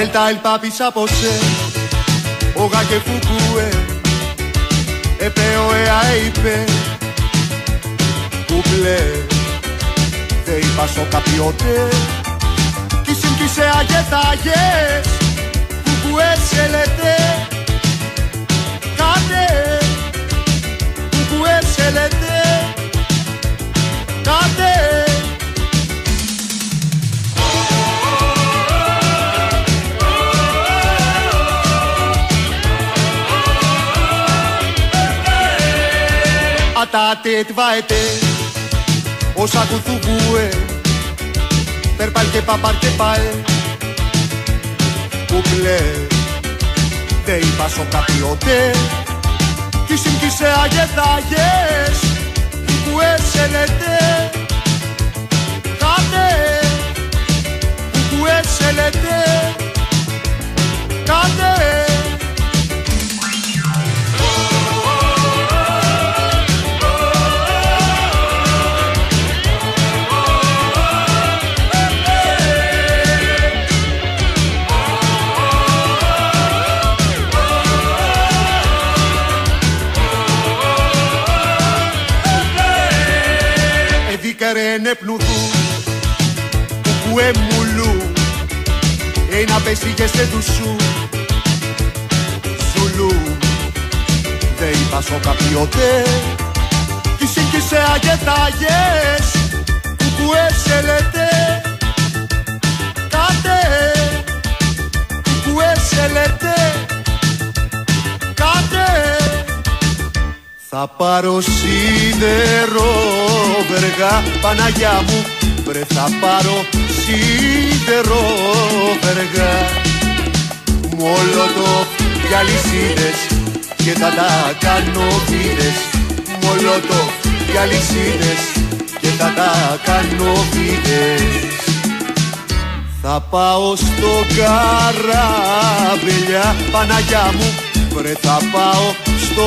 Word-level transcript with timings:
Ελτα 0.00 0.30
el 0.30 0.38
papi 0.44 0.70
sapose 0.78 1.32
Όγα 2.54 2.82
και 2.82 2.94
φουκούε 3.04 3.68
Επέω 5.18 5.74
εα 5.74 6.16
είπε 6.26 6.64
Κουμπλέ 8.46 8.98
Δε 10.44 10.52
είπα 10.52 10.86
σο 10.86 11.06
καπιότε 11.10 11.88
Κισιν 13.02 13.34
κισε 13.36 13.70
αγετάγες 13.78 15.08
Κουκουέ 15.84 16.36
σε 16.50 16.62
λέτε 16.70 17.14
Κάτε 18.96 19.46
Κουκουέ 21.10 21.58
σε 21.74 21.90
λέτε 21.90 22.36
Κάτε 24.22 25.07
Atate 36.90 37.44
tvaete 37.50 38.02
Όσα 39.34 39.66
κουθουβούε 39.70 40.48
Περπάλ 41.96 42.30
και 42.30 42.40
παπάρ 42.40 42.78
και 42.78 42.86
πάε. 42.96 43.30
Κουκλέ 45.26 45.80
Δε 47.24 47.36
είπα 47.36 47.68
σο 47.68 47.86
καπιότε. 47.90 48.70
Κισιν 49.86 50.18
κισε 50.18 50.46
αγεθάγες 50.62 51.98
Κουκουέ 52.66 53.16
σε 53.32 53.46
λέτε 53.46 54.30
Κάτε 55.62 56.28
Κουκουέ 57.92 58.40
σε 58.58 58.72
λέτε 58.72 59.54
Κάτε 61.04 61.87
Εδίκαρε 84.58 84.94
πνουδού 84.94 85.50
Κουκουέ 86.82 87.30
μουλού 87.50 88.12
Ένα 89.40 89.60
πέσει 89.64 89.92
και 89.96 90.06
σε 90.06 90.22
δουσού. 90.32 90.76
Ζουλού 92.74 93.12
Δε 94.58 94.66
είπας 94.66 95.04
σο 95.04 95.20
καπιότε 95.22 96.04
Κισιν 97.18 97.42
κισε 97.50 97.82
αγετάγες 97.94 99.26
Κουκουέ 99.82 100.48
σε 100.64 100.80
λέτε 100.80 101.28
Κάτε 103.08 103.58
Κουκουέ 105.22 105.74
σε 105.90 106.10
λέτε 106.12 106.54
Κάτε 108.34 109.27
θα 110.70 110.88
πάρω 110.96 111.40
σίδερο 111.40 112.92
βεργά 113.70 114.22
Παναγιά 114.40 115.02
μου. 115.06 115.24
Βρε 115.64 115.84
θα 115.94 116.08
πάρω 116.20 116.64
σίδερο 117.00 118.24
βεργά. 119.02 119.54
Μολότο 120.96 121.86
και 122.28 122.36
αλυσίδες 122.36 123.18
και 123.76 123.92
θα 123.92 124.10
τα 124.18 124.30
κάνω 124.60 125.06
βίδες 125.26 125.78
Μολότο 126.42 127.00
και 127.52 127.58
αλυσίδες 127.58 128.40
και 129.00 129.08
θα 129.18 129.32
τα 129.36 129.78
κάνω 129.84 130.32
βίδες 130.52 131.56
θα 133.02 133.20
πάω 133.30 133.76
στο 133.76 134.24
καράβελια 134.36 135.36
Παναγιά 136.72 137.32
μου. 137.38 137.54
Βρε 137.94 138.14
θα 138.20 138.38
πάω 138.52 138.94
στο 139.24 139.46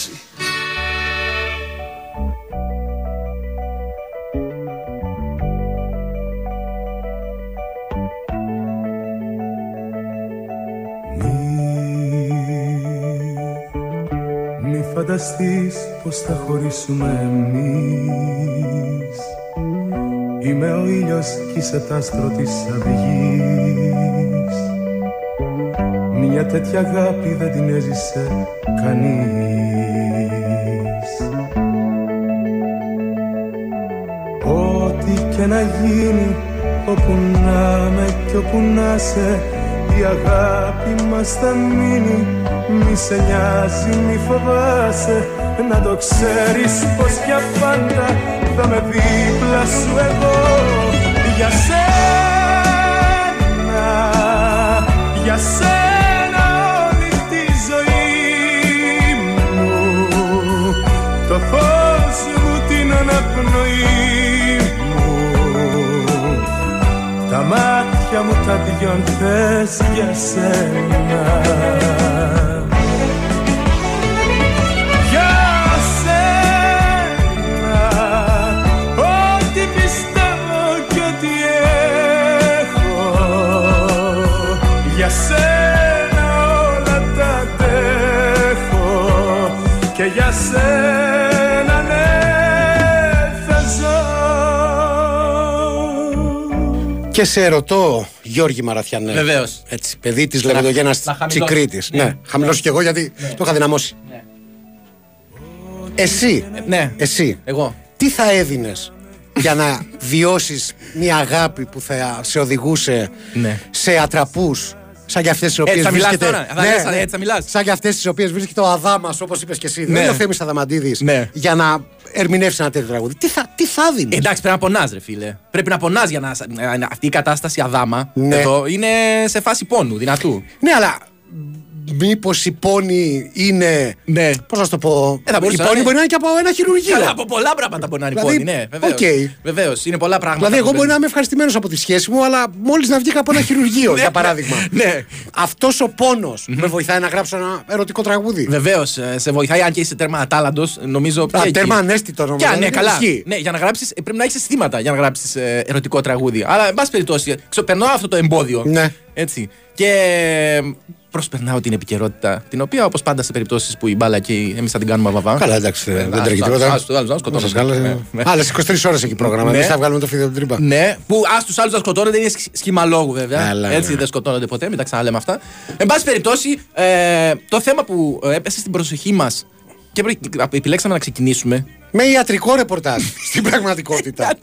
φανταστείς 15.01 15.75
πως 16.03 16.17
θα 16.17 16.33
χωρίσουμε 16.47 17.19
εμείς. 17.23 19.17
Είμαι 20.39 20.73
ο 20.73 20.85
ήλιος 20.85 21.27
κι 21.53 21.59
είσαι 21.59 21.79
τ' 21.79 21.91
άστρο 21.91 22.29
της 22.37 22.51
αυγής. 22.69 24.55
Μια 26.13 26.45
τέτοια 26.45 26.79
αγάπη 26.79 27.33
δεν 27.33 27.51
την 27.51 27.69
έζησε 27.75 28.47
κανείς. 28.83 29.51
Ό,τι 34.45 35.35
και 35.35 35.45
να 35.45 35.61
γίνει, 35.61 36.35
όπου 36.89 37.11
να 37.45 37.89
με 37.89 38.15
κι 38.27 38.35
όπου 38.35 38.59
να 38.75 38.97
σε 38.97 39.39
η 39.99 40.03
αγάπη 40.03 41.03
μας 41.03 41.29
θα 41.41 41.51
μείνει. 41.55 42.27
Μη 42.69 42.95
σε 42.95 43.15
νοιάζει, 43.15 43.97
μη 44.07 44.19
φοβάσαι. 44.27 45.27
Να 45.69 45.81
το 45.81 45.97
ξέρεις 45.97 46.73
πως 46.97 47.13
για 47.25 47.39
πάντα 47.59 48.07
Θα 48.55 48.67
με 48.67 48.83
δίπλα 48.89 49.65
σου 49.65 49.97
εγώ. 49.97 50.39
Για 51.37 51.49
σένα 51.49 51.91
Για 55.23 55.37
σένα 55.37 56.43
όλη 56.87 57.09
τη 57.29 57.43
ζωή 57.69 59.15
μου. 59.23 59.37
Το 61.27 61.39
φως 61.39 62.17
μου 62.43 62.53
την 62.67 62.93
αναπνοή 62.93 63.91
μου. 64.89 65.05
Τα 67.29 67.41
μάτια 67.43 67.80
μου 68.19 68.33
τα 68.45 68.55
δυο 68.57 68.93
θες 69.05 69.81
για 69.93 70.13
σένα 70.13 71.21
Και 97.11 97.23
σε 97.23 97.47
ρωτώ, 97.47 98.07
Γιώργη 98.23 98.61
Μαραθιανέ. 98.61 99.13
Βεβαίως. 99.13 99.61
Έτσι, 99.69 99.97
παιδί 99.97 100.27
της 100.27 100.43
Λεβεντογέννας 100.43 101.03
να 101.05 101.13
χαμηλώσει. 101.13 101.39
Τσικρίτης. 101.53 101.89
Ναι. 101.91 102.03
Ναι, 102.03 102.15
χαμηλώσει 102.27 102.61
κι 102.61 102.67
εγώ 102.67 102.81
γιατί 102.81 103.11
το 103.19 103.43
είχα 103.43 103.53
δυναμώσει. 103.53 103.95
Εσύ, 105.95 106.45
Ναι. 106.67 106.91
εσύ, 106.97 107.37
Εγώ. 107.43 107.75
τι 107.97 108.09
θα 108.09 108.31
έδινες 108.31 108.91
για 109.35 109.55
να 109.55 109.85
βιώσεις 109.99 110.73
μια 110.95 111.17
αγάπη 111.17 111.65
που 111.65 111.81
θα 111.81 112.19
σε 112.23 112.39
οδηγούσε 112.39 113.09
Ναι. 113.33 113.59
σε 113.69 113.97
ατραπούς 113.97 114.73
σαν 115.11 115.23
και 115.23 115.29
αυτές 115.29 115.47
τις 115.49 115.59
οποίες 115.59 115.75
Έτσι 115.75 115.87
θα 115.87 115.93
μιλάς 115.93 116.07
βρίσκεται. 116.09 116.31
τώρα, 116.31 116.47
θα 116.55 116.61
λες, 116.91 116.95
έτσι 116.99 117.07
θα 117.11 117.17
μιλάς. 117.17 117.43
Σαν 117.47 117.63
και 117.63 117.71
αυτές 117.71 117.95
τις 117.95 118.05
οποίες 118.05 118.31
βρίσκεται 118.31 118.61
ο 118.61 118.65
Αδάμας, 118.67 119.21
όπως 119.21 119.41
είπες 119.41 119.57
και 119.57 119.67
εσύ. 119.67 119.79
Ναι. 119.79 119.85
Δεν 119.93 120.01
είναι 120.01 120.11
ο 120.11 120.13
Θέμης 120.13 120.41
Αδαμαντίδης 120.41 121.01
Ναι. 121.01 121.29
για 121.33 121.55
να 121.55 121.83
ερμηνεύσει 122.13 122.57
ένα 122.61 122.69
τέτοιο 122.69 122.87
τραγούδι. 122.87 123.15
Τι 123.15 123.27
θα, 123.27 123.45
τι 123.55 123.65
θα 123.65 123.91
δίνεις; 123.95 124.17
Εντάξει, 124.17 124.41
πρέπει 124.41 124.55
να 124.61 124.67
πονάς, 124.67 124.91
ρε 124.93 124.99
φίλε. 124.99 125.37
Πρέπει 125.51 125.69
να 125.69 125.77
πονάς 125.77 126.09
για 126.09 126.19
να. 126.19 126.31
να- 126.77 126.87
Αυτή 126.91 127.05
η 127.05 127.09
κατάσταση 127.09 127.61
Αδάμα 127.61 128.11
Ναι. 128.13 128.35
εδώ 128.35 128.65
είναι 128.65 128.87
σε 129.25 129.41
φάση 129.41 129.65
πόνου, 129.65 129.97
δυνατού. 129.97 130.43
Ναι, 130.59 130.71
αλλά 130.75 130.97
μήπως 131.99 132.45
οι 132.45 132.51
πόνοι 132.51 133.29
είναι. 133.33 133.95
Ναι. 134.05 134.29
Πώς 134.47 134.57
να 134.59 134.63
σου 134.63 134.69
το 134.69 134.77
πω. 134.77 135.21
Ε, 135.25 135.31
θα 135.31 135.37
οι 135.37 135.39
μπορούσε 135.41 135.61
να 135.61 135.67
πόνοι 135.67 135.75
είναι. 135.75 135.83
μπορεί 135.83 135.95
να 135.95 136.01
είναι 136.01 136.09
και 136.09 136.15
από 136.15 136.27
ένα 136.39 136.51
χειρουργείο. 136.51 136.93
Καλά, 136.93 137.09
από 137.09 137.25
πολλά 137.25 137.53
πράγματα 137.55 137.87
μπορεί 137.87 138.01
να 138.01 138.07
είναι 138.07 138.19
Δηλαδή, 138.21 138.37
πόνοι, 138.37 138.51
ναι, 138.51 138.65
βεβαίως. 138.71 138.91
οκ. 138.91 138.99
Βεβαίως, 139.43 139.85
είναι 139.85 139.97
πολλά 139.97 140.17
πράγματα. 140.17 140.45
Δηλαδή, 140.45 140.57
εγώ 140.61 140.67
που 140.69 140.75
μπορεί 140.75 140.87
να 140.87 140.93
δεν- 140.93 140.97
είμαι 140.97 141.05
ευχαριστημένος 141.05 141.55
από 141.55 141.67
τη 141.69 141.75
σχέση 141.75 142.11
μου, 142.11 142.25
αλλά 142.25 142.45
μόλις 142.61 142.89
να 142.89 142.99
βγήκα 142.99 143.19
από 143.19 143.31
ένα 143.35 143.41
χειρουργείο, 143.41 143.93
Ναι, 143.95 143.99
για 144.01 144.11
παράδειγμα. 144.11 144.55
ναι. 144.71 145.05
Αυτός 145.35 145.81
ο 145.81 145.87
πόνος 145.89 146.45
με 146.47 146.67
βοηθάει 146.67 146.99
να 146.99 147.07
γράψω 147.07 147.37
ένα 147.37 147.63
ερωτικό 147.67 148.01
τραγούδι; 148.01 148.45
Βεβαίως, 148.49 148.97
σε 149.15 149.31
βοηθάει, 149.31 149.61
αν 149.61 149.71
και 149.71 149.79
είσαι 149.79 149.95
τέρμα 149.95 150.17
ατάλλαντος, 150.19 150.77
νομίζω. 150.85 151.27
και 151.27 151.37
Α, 151.37 151.41
εκεί. 151.41 151.51
τέρμα 151.51 151.75
ανέστητο 151.75 152.25
νομίζω. 152.25 152.47
Και, 152.49 152.53
ναι, 152.53 152.59
δεν 152.61 152.71
καλά. 152.71 152.91
ισχύει. 153.01 153.23
Ναι, 153.25 153.35
για 153.35 153.51
να 153.51 153.57
γράψεις, 153.57 153.93
πρέπει 154.03 154.17
να 154.17 154.23
έχεις 154.23 154.35
αισθήματα 154.35 154.79
για 154.79 154.91
να 154.91 154.97
γράψεις 154.97 155.35
ερωτικό 155.65 156.01
τραγούδι. 156.01 156.43
Αλλά, 156.47 156.67
εν 156.67 156.73
πάση 156.73 156.91
περιπτώσει, 156.91 157.35
ξεπερνάω 157.49 157.89
αυτό 157.89 158.07
το 158.07 158.15
εμπόδιο. 158.15 158.63
Ναι. 158.65 158.93
Έτσι. 159.13 159.49
Και 159.73 159.87
ε, 159.87 160.61
προσπερνάω 161.11 161.59
την 161.61 161.73
επικαιρότητα, 161.73 162.43
την 162.49 162.61
οποία 162.61 162.85
όπως 162.85 163.01
πάντα 163.03 163.23
σε 163.23 163.31
περιπτώσεις 163.31 163.77
που 163.77 163.87
η 163.87 163.95
μπάλα 163.95 164.19
και 164.19 164.33
εμείς 164.57 164.71
θα 164.71 164.77
την 164.79 164.87
κάνουμε 164.87 165.09
βαβά. 165.11 165.35
Καλά, 165.37 165.55
εντάξει, 165.55 165.91
δεν 165.91 166.13
άστο, 166.13 166.23
τρέχει 166.25 166.41
άστο, 166.41 166.53
τίποτα. 166.53 166.73
άστο, 166.73 166.95
άλλους 166.95 167.09
να 167.09 167.17
σκοτώνονται. 167.17 167.79
Ναι, 167.79 167.97
ναι. 168.11 168.23
Άλλες 168.25 168.51
23 168.51 168.75
ώρες 168.87 169.03
έχει 169.03 169.15
πρόγραμμα. 169.15 169.51
Ναι. 169.51 169.57
Εμεί 169.57 169.65
θα 169.65 169.77
βγάλουμε 169.77 169.99
το 169.99 170.07
φίδι 170.07 170.21
από 170.23 170.31
την 170.31 170.39
τρύπα. 170.47 170.61
Ναι, 170.61 170.97
που 171.07 171.21
ας 171.37 171.45
τους 171.45 171.57
άλλους 171.57 171.73
να 171.73 171.79
σκοτώνονται 171.79 172.17
είναι 172.17 172.29
σχ- 172.29 172.55
σχήμα 172.57 172.85
λόγου 172.85 173.11
βέβαια. 173.11 173.47
Καλά, 173.47 173.69
Έτσι 173.71 173.91
ναι. 173.91 173.97
δεν 173.97 174.07
σκοτώνονται 174.07 174.45
ποτέ, 174.45 174.67
μην 174.69 174.77
τα 174.77 174.83
ξαναλέμε 174.83 175.17
αυτά. 175.17 175.39
Εν 175.77 175.87
πάση 175.87 176.03
περιπτώσει, 176.03 176.59
ε, 176.73 177.33
το 177.49 177.61
θέμα 177.61 177.83
που 177.83 178.19
ε, 178.23 178.35
έπεσε 178.35 178.59
στην 178.59 178.71
προσοχή 178.71 179.13
μας 179.13 179.45
και 179.93 180.03
πρι- 180.03 180.19
επιλέξαμε 180.53 180.93
να 180.93 180.99
ξεκινήσουμε. 180.99 181.65
Με 181.93 182.03
ιατρικό 182.03 182.55
ρεπορτάζ 182.55 183.03
στην 183.29 183.43
πραγματικότητα. 183.43 184.33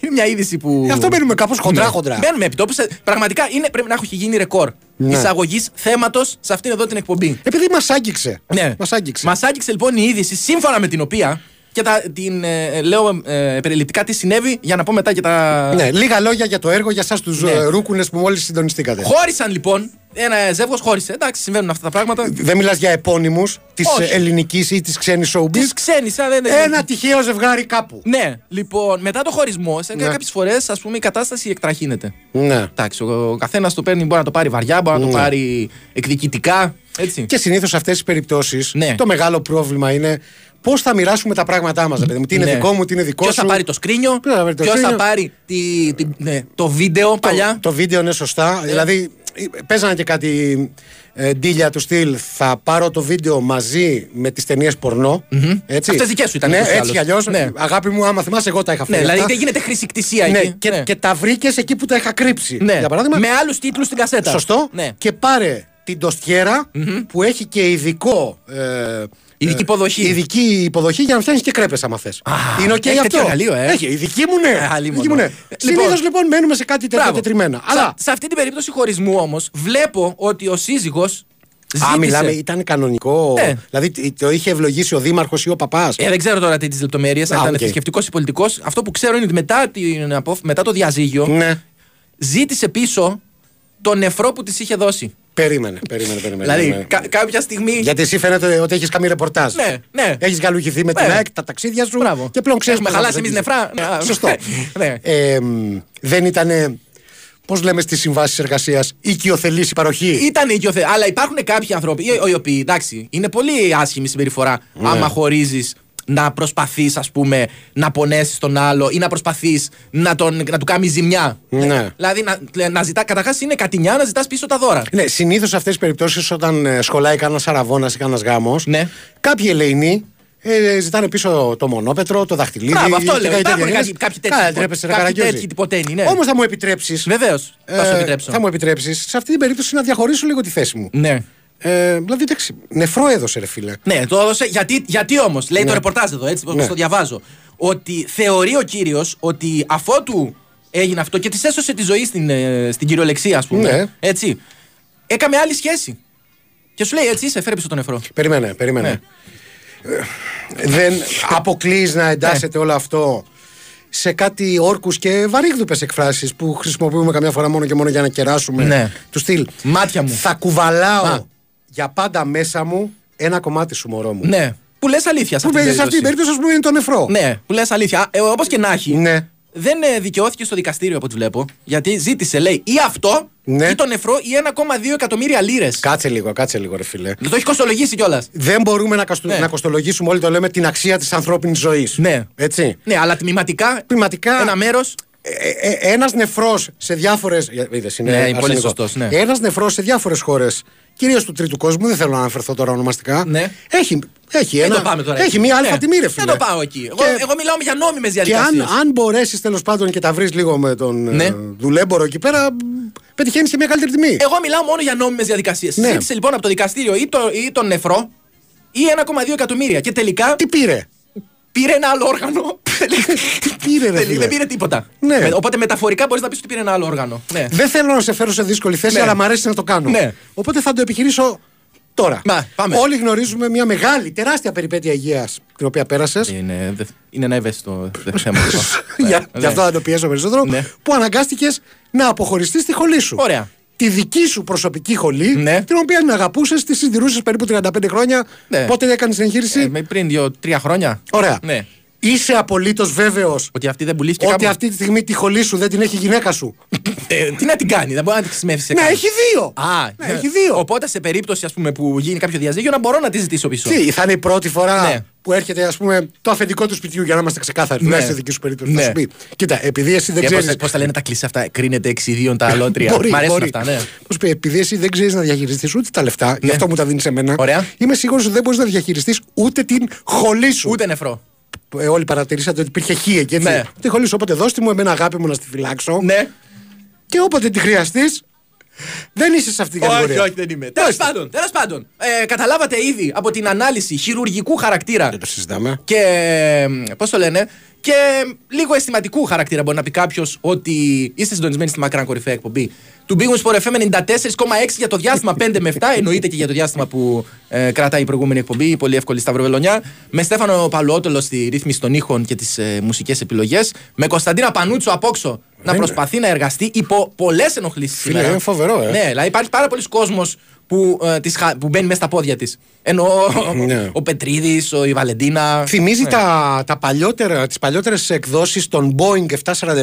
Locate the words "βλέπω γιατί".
181.14-181.98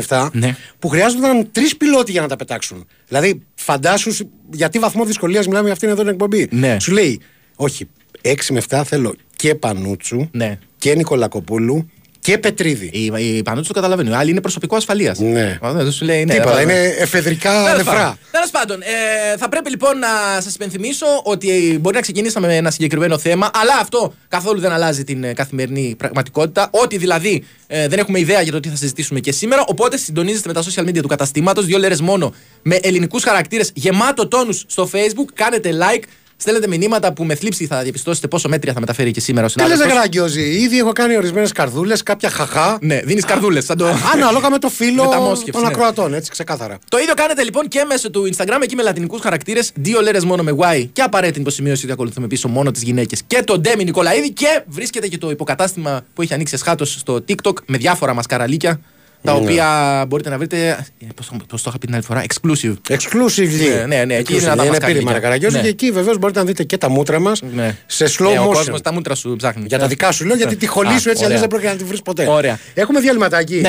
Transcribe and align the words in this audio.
747 0.08 0.30
Ναι. 0.34 0.56
που 0.80 0.88
χρειάζονταν 0.88 1.48
τρεις 1.52 1.78
πιλότοι 1.78 2.12
για 2.12 2.22
να 2.22 2.28
τα 2.28 2.36
πετάξουν. 2.36 2.88
Δηλαδή, 3.08 3.42
φαντάσου 3.56 4.12
για 4.52 4.70
τι 4.70 4.80
βαθμό 4.80 5.06
δυσκολίας 5.06 5.46
μιλάμε 5.48 5.64
για 5.64 5.74
αυτήν 5.74 5.90
εδώ 5.90 6.02
την 6.02 6.12
εκπομπή. 6.12 6.48
Ναι. 6.52 6.78
Σου 6.80 6.92
λέει, 6.92 7.22
όχι, 7.56 7.88
6 8.22 8.54
με 8.54 8.62
7 8.70 8.82
θέλω 8.86 9.16
και 9.36 9.56
Πανούτσου 9.56 10.28
Ναι. 10.32 10.58
και 10.78 10.96
Νικολακοπούλου 10.96 11.90
και 12.22 12.38
Πετρίδη. 12.38 12.90
Η, 12.94 13.12
η 13.36 13.44
Πανούτσο 13.44 13.68
το 13.68 13.74
καταλαβαίνει. 13.74 14.10
Ο 14.10 14.18
άλλοι 14.18 14.32
είναι 14.32 14.42
προσωπικό 14.42 14.76
ασφαλείας. 14.76 15.20
Ναι. 15.20 15.58
Δεν 15.62 15.92
σου 15.92 16.06
λέει 16.06 16.26
ναι. 16.26 16.34
Τίποτα, 16.34 16.56
δεν- 16.56 16.64
είναι 16.70 16.84
εφεδρικά 16.98 17.52
Τέλος 17.64 17.78
νεφρά. 17.78 17.94
πάντων. 17.94 18.18
Τέλος 18.32 18.50
πάντων, 18.50 18.82
ε, 18.82 19.38
θα 19.38 19.50
πρέπει 19.50 19.70
λοιπόν 19.70 20.00
να 20.00 20.42
σας 20.42 20.54
υπενθυμίσω 20.56 21.06
ότι 21.24 21.78
μπορεί 21.82 21.96
να 21.96 22.02
ξεκινήσαμε 22.02 22.48
με 22.48 22.56
ένα 22.56 22.72
συγκεκριμένο 22.72 23.18
θέμα, 23.18 23.50
αλλά 23.54 23.78
αυτό 23.82 24.14
καθόλου 24.28 24.60
δεν 24.60 24.72
αλλάζει 24.72 25.04
την 25.04 25.24
ε, 25.24 25.34
καθημερινή 25.34 25.96
πραγματικότητα. 25.98 26.68
Ότι 26.72 26.98
δηλαδή 26.98 27.44
ε, 27.68 27.88
δεν 27.88 28.00
έχουμε 28.00 28.20
ιδέα 28.20 28.42
για 28.42 28.52
το 28.52 28.60
τι 28.60 28.70
θα 28.70 28.76
συζητήσουμε 28.76 29.20
και 29.20 29.32
σήμερα. 29.32 29.64
Οπότε 29.68 29.98
συντονίζεστε 29.98 30.48
με 30.48 30.54
τα 30.54 30.64
social 30.64 30.88
media 30.90 31.02
του 31.02 31.08
καταστήματος, 31.08 31.66
δύο 31.66 31.78
λέρες 31.78 32.02
μόνο 32.02 32.34
με 32.62 32.76
ελληνικούς 32.82 33.24
χαρακτήρες, 33.24 33.72
γεμάτο 33.74 34.28
τόνους 34.28 34.64
στο 34.68 34.90
Facebook. 34.94 35.30
Κάνετε 35.34 35.70
like, 35.74 36.04
στέλνετε 36.42 36.68
μηνύματα 36.68 37.14
που 37.14 37.24
με 37.24 37.36
θλίψη 37.36 37.66
θα 37.66 37.82
διαπιστώσετε 37.82 38.28
πόσο 38.28 38.50
μέτρια 38.50 38.74
θα 38.74 38.80
μεταφέρει 38.80 39.12
και 39.12 39.20
σήμερα 39.20 39.46
ο 39.46 39.50
Τι 39.50 39.60
λες 39.60 39.72
συνάδελφος. 39.72 40.04
Αγγιόζη, 40.04 40.42
ήδη 40.42 40.78
έχω 40.78 40.92
κάνει 40.92 41.18
ορισμένες 41.18 41.52
καρδούλες, 41.52 42.04
κάποια 42.04 42.30
χαχά. 42.30 42.78
Ναι, 42.82 43.00
δίνεις 43.00 43.26
καρδούλες. 43.26 43.66
Σαν 43.66 43.78
το... 43.78 43.86
Ανάλογα 44.14 44.50
με 44.50 44.58
το 44.58 44.70
φύλλο 44.70 45.04
Με 45.04 45.10
τα 45.10 45.20
μόσχευση, 45.20 45.52
των 45.52 45.62
ναι. 45.62 45.68
ακροατών, 45.68 46.14
έτσι 46.14 46.32
ξεκάθαρα. 46.32 46.80
Το 46.90 46.98
ίδιο 46.98 47.14
κάνετε 47.14 47.44
λοιπόν 47.44 47.68
και 47.68 47.86
μέσω 47.88 48.10
του 48.10 48.30
Instagram, 48.36 48.60
εκεί 48.62 48.76
με 48.76 48.84
λατινικούς 48.84 49.22
χαρακτήρες, 49.22 49.72
δύο 49.76 50.02
λέρες 50.02 50.26
μόνο 50.26 50.44
με 50.44 50.56
Y 50.58 50.88
και 50.94 51.02
απαραίτητη 51.02 51.40
υποσημείωση 51.40 51.84
ότι 51.84 51.94
ακολουθούμε 51.94 52.28
πίσω 52.28 52.48
μόνο 52.48 52.72
τις 52.72 52.82
γυναίκες 52.82 53.22
και 53.28 53.42
τον 53.44 53.62
Ντέμι 53.62 53.84
Νικολαίδη. 53.84 54.32
Και 54.32 54.64
βρίσκεται 54.68 55.08
και 55.08 55.18
το 55.18 55.30
υποκατάστημα 55.30 56.06
που 56.14 56.22
έχει 56.22 56.34
ανοίξει 56.34 56.56
εσχάτως 56.56 56.94
στο 57.00 57.24
TikTok 57.28 57.54
με 57.66 57.78
διάφορα 57.78 58.14
μασκαραλίκια. 58.14 58.80
Τα 59.24 59.34
Ναι. 59.34 59.40
οποία 59.40 60.06
μπορείτε 60.08 60.30
να 60.30 60.38
βρείτε. 60.38 60.86
Πώς 61.16 61.28
το, 61.28 61.36
πώς 61.48 61.62
το 61.62 61.70
είχα 61.70 61.78
πει 61.80 61.86
την 61.86 61.96
άλλη 61.96 62.04
φορά, 62.04 62.24
exclusive. 62.28 62.74
Exclusively. 62.90 63.86
Ναι, 63.88 63.96
ναι, 63.96 64.06
ναι, 64.06 64.16
εκεί 64.16 64.34
είναι 64.34 64.42
Exclusively. 64.42 64.48
να 64.48 64.56
τα 64.56 64.62
είναι 64.64 64.70
μασκαρίκια. 64.72 65.02
πύρημα 65.02 65.20
Καραγκιόζη 65.20 65.56
Ναι. 65.56 65.62
και 65.62 65.68
εκεί 65.68 65.92
βεβαίως 65.92 66.18
μπορείτε 66.18 66.40
να 66.40 66.46
δείτε 66.46 66.64
και 66.64 66.78
τα 66.78 66.90
μούτρα 66.90 67.20
μας 67.20 67.42
Ναι. 67.54 67.76
σε 67.86 68.06
slow 68.06 68.32
Ναι, 68.32 68.40
ο 68.40 68.50
motion. 68.50 68.54
κόσμος 68.54 68.82
τα 68.82 68.94
μούτρα 68.94 69.16
σου 69.16 69.36
ψάχνει. 69.38 69.66
Για 69.68 69.80
τα 69.80 69.88
δικά 69.88 70.12
σου 70.12 70.26
λέω, 70.26 70.36
γιατί 70.36 70.56
τη 70.56 70.66
χολή 70.68 70.88
Α, 70.88 71.00
σου 71.00 71.10
έτσι 71.10 71.10
ωραία. 71.10 71.26
αλλιώς 71.26 71.40
δεν 71.40 71.50
πρόκειται 71.50 71.72
να 71.72 71.78
τη 71.78 71.84
βρεις 71.84 72.02
ποτέ. 72.02 72.28
Ωραία. 72.30 72.60
Έχουμε 72.74 73.00
διαλυματάκι. 73.00 73.62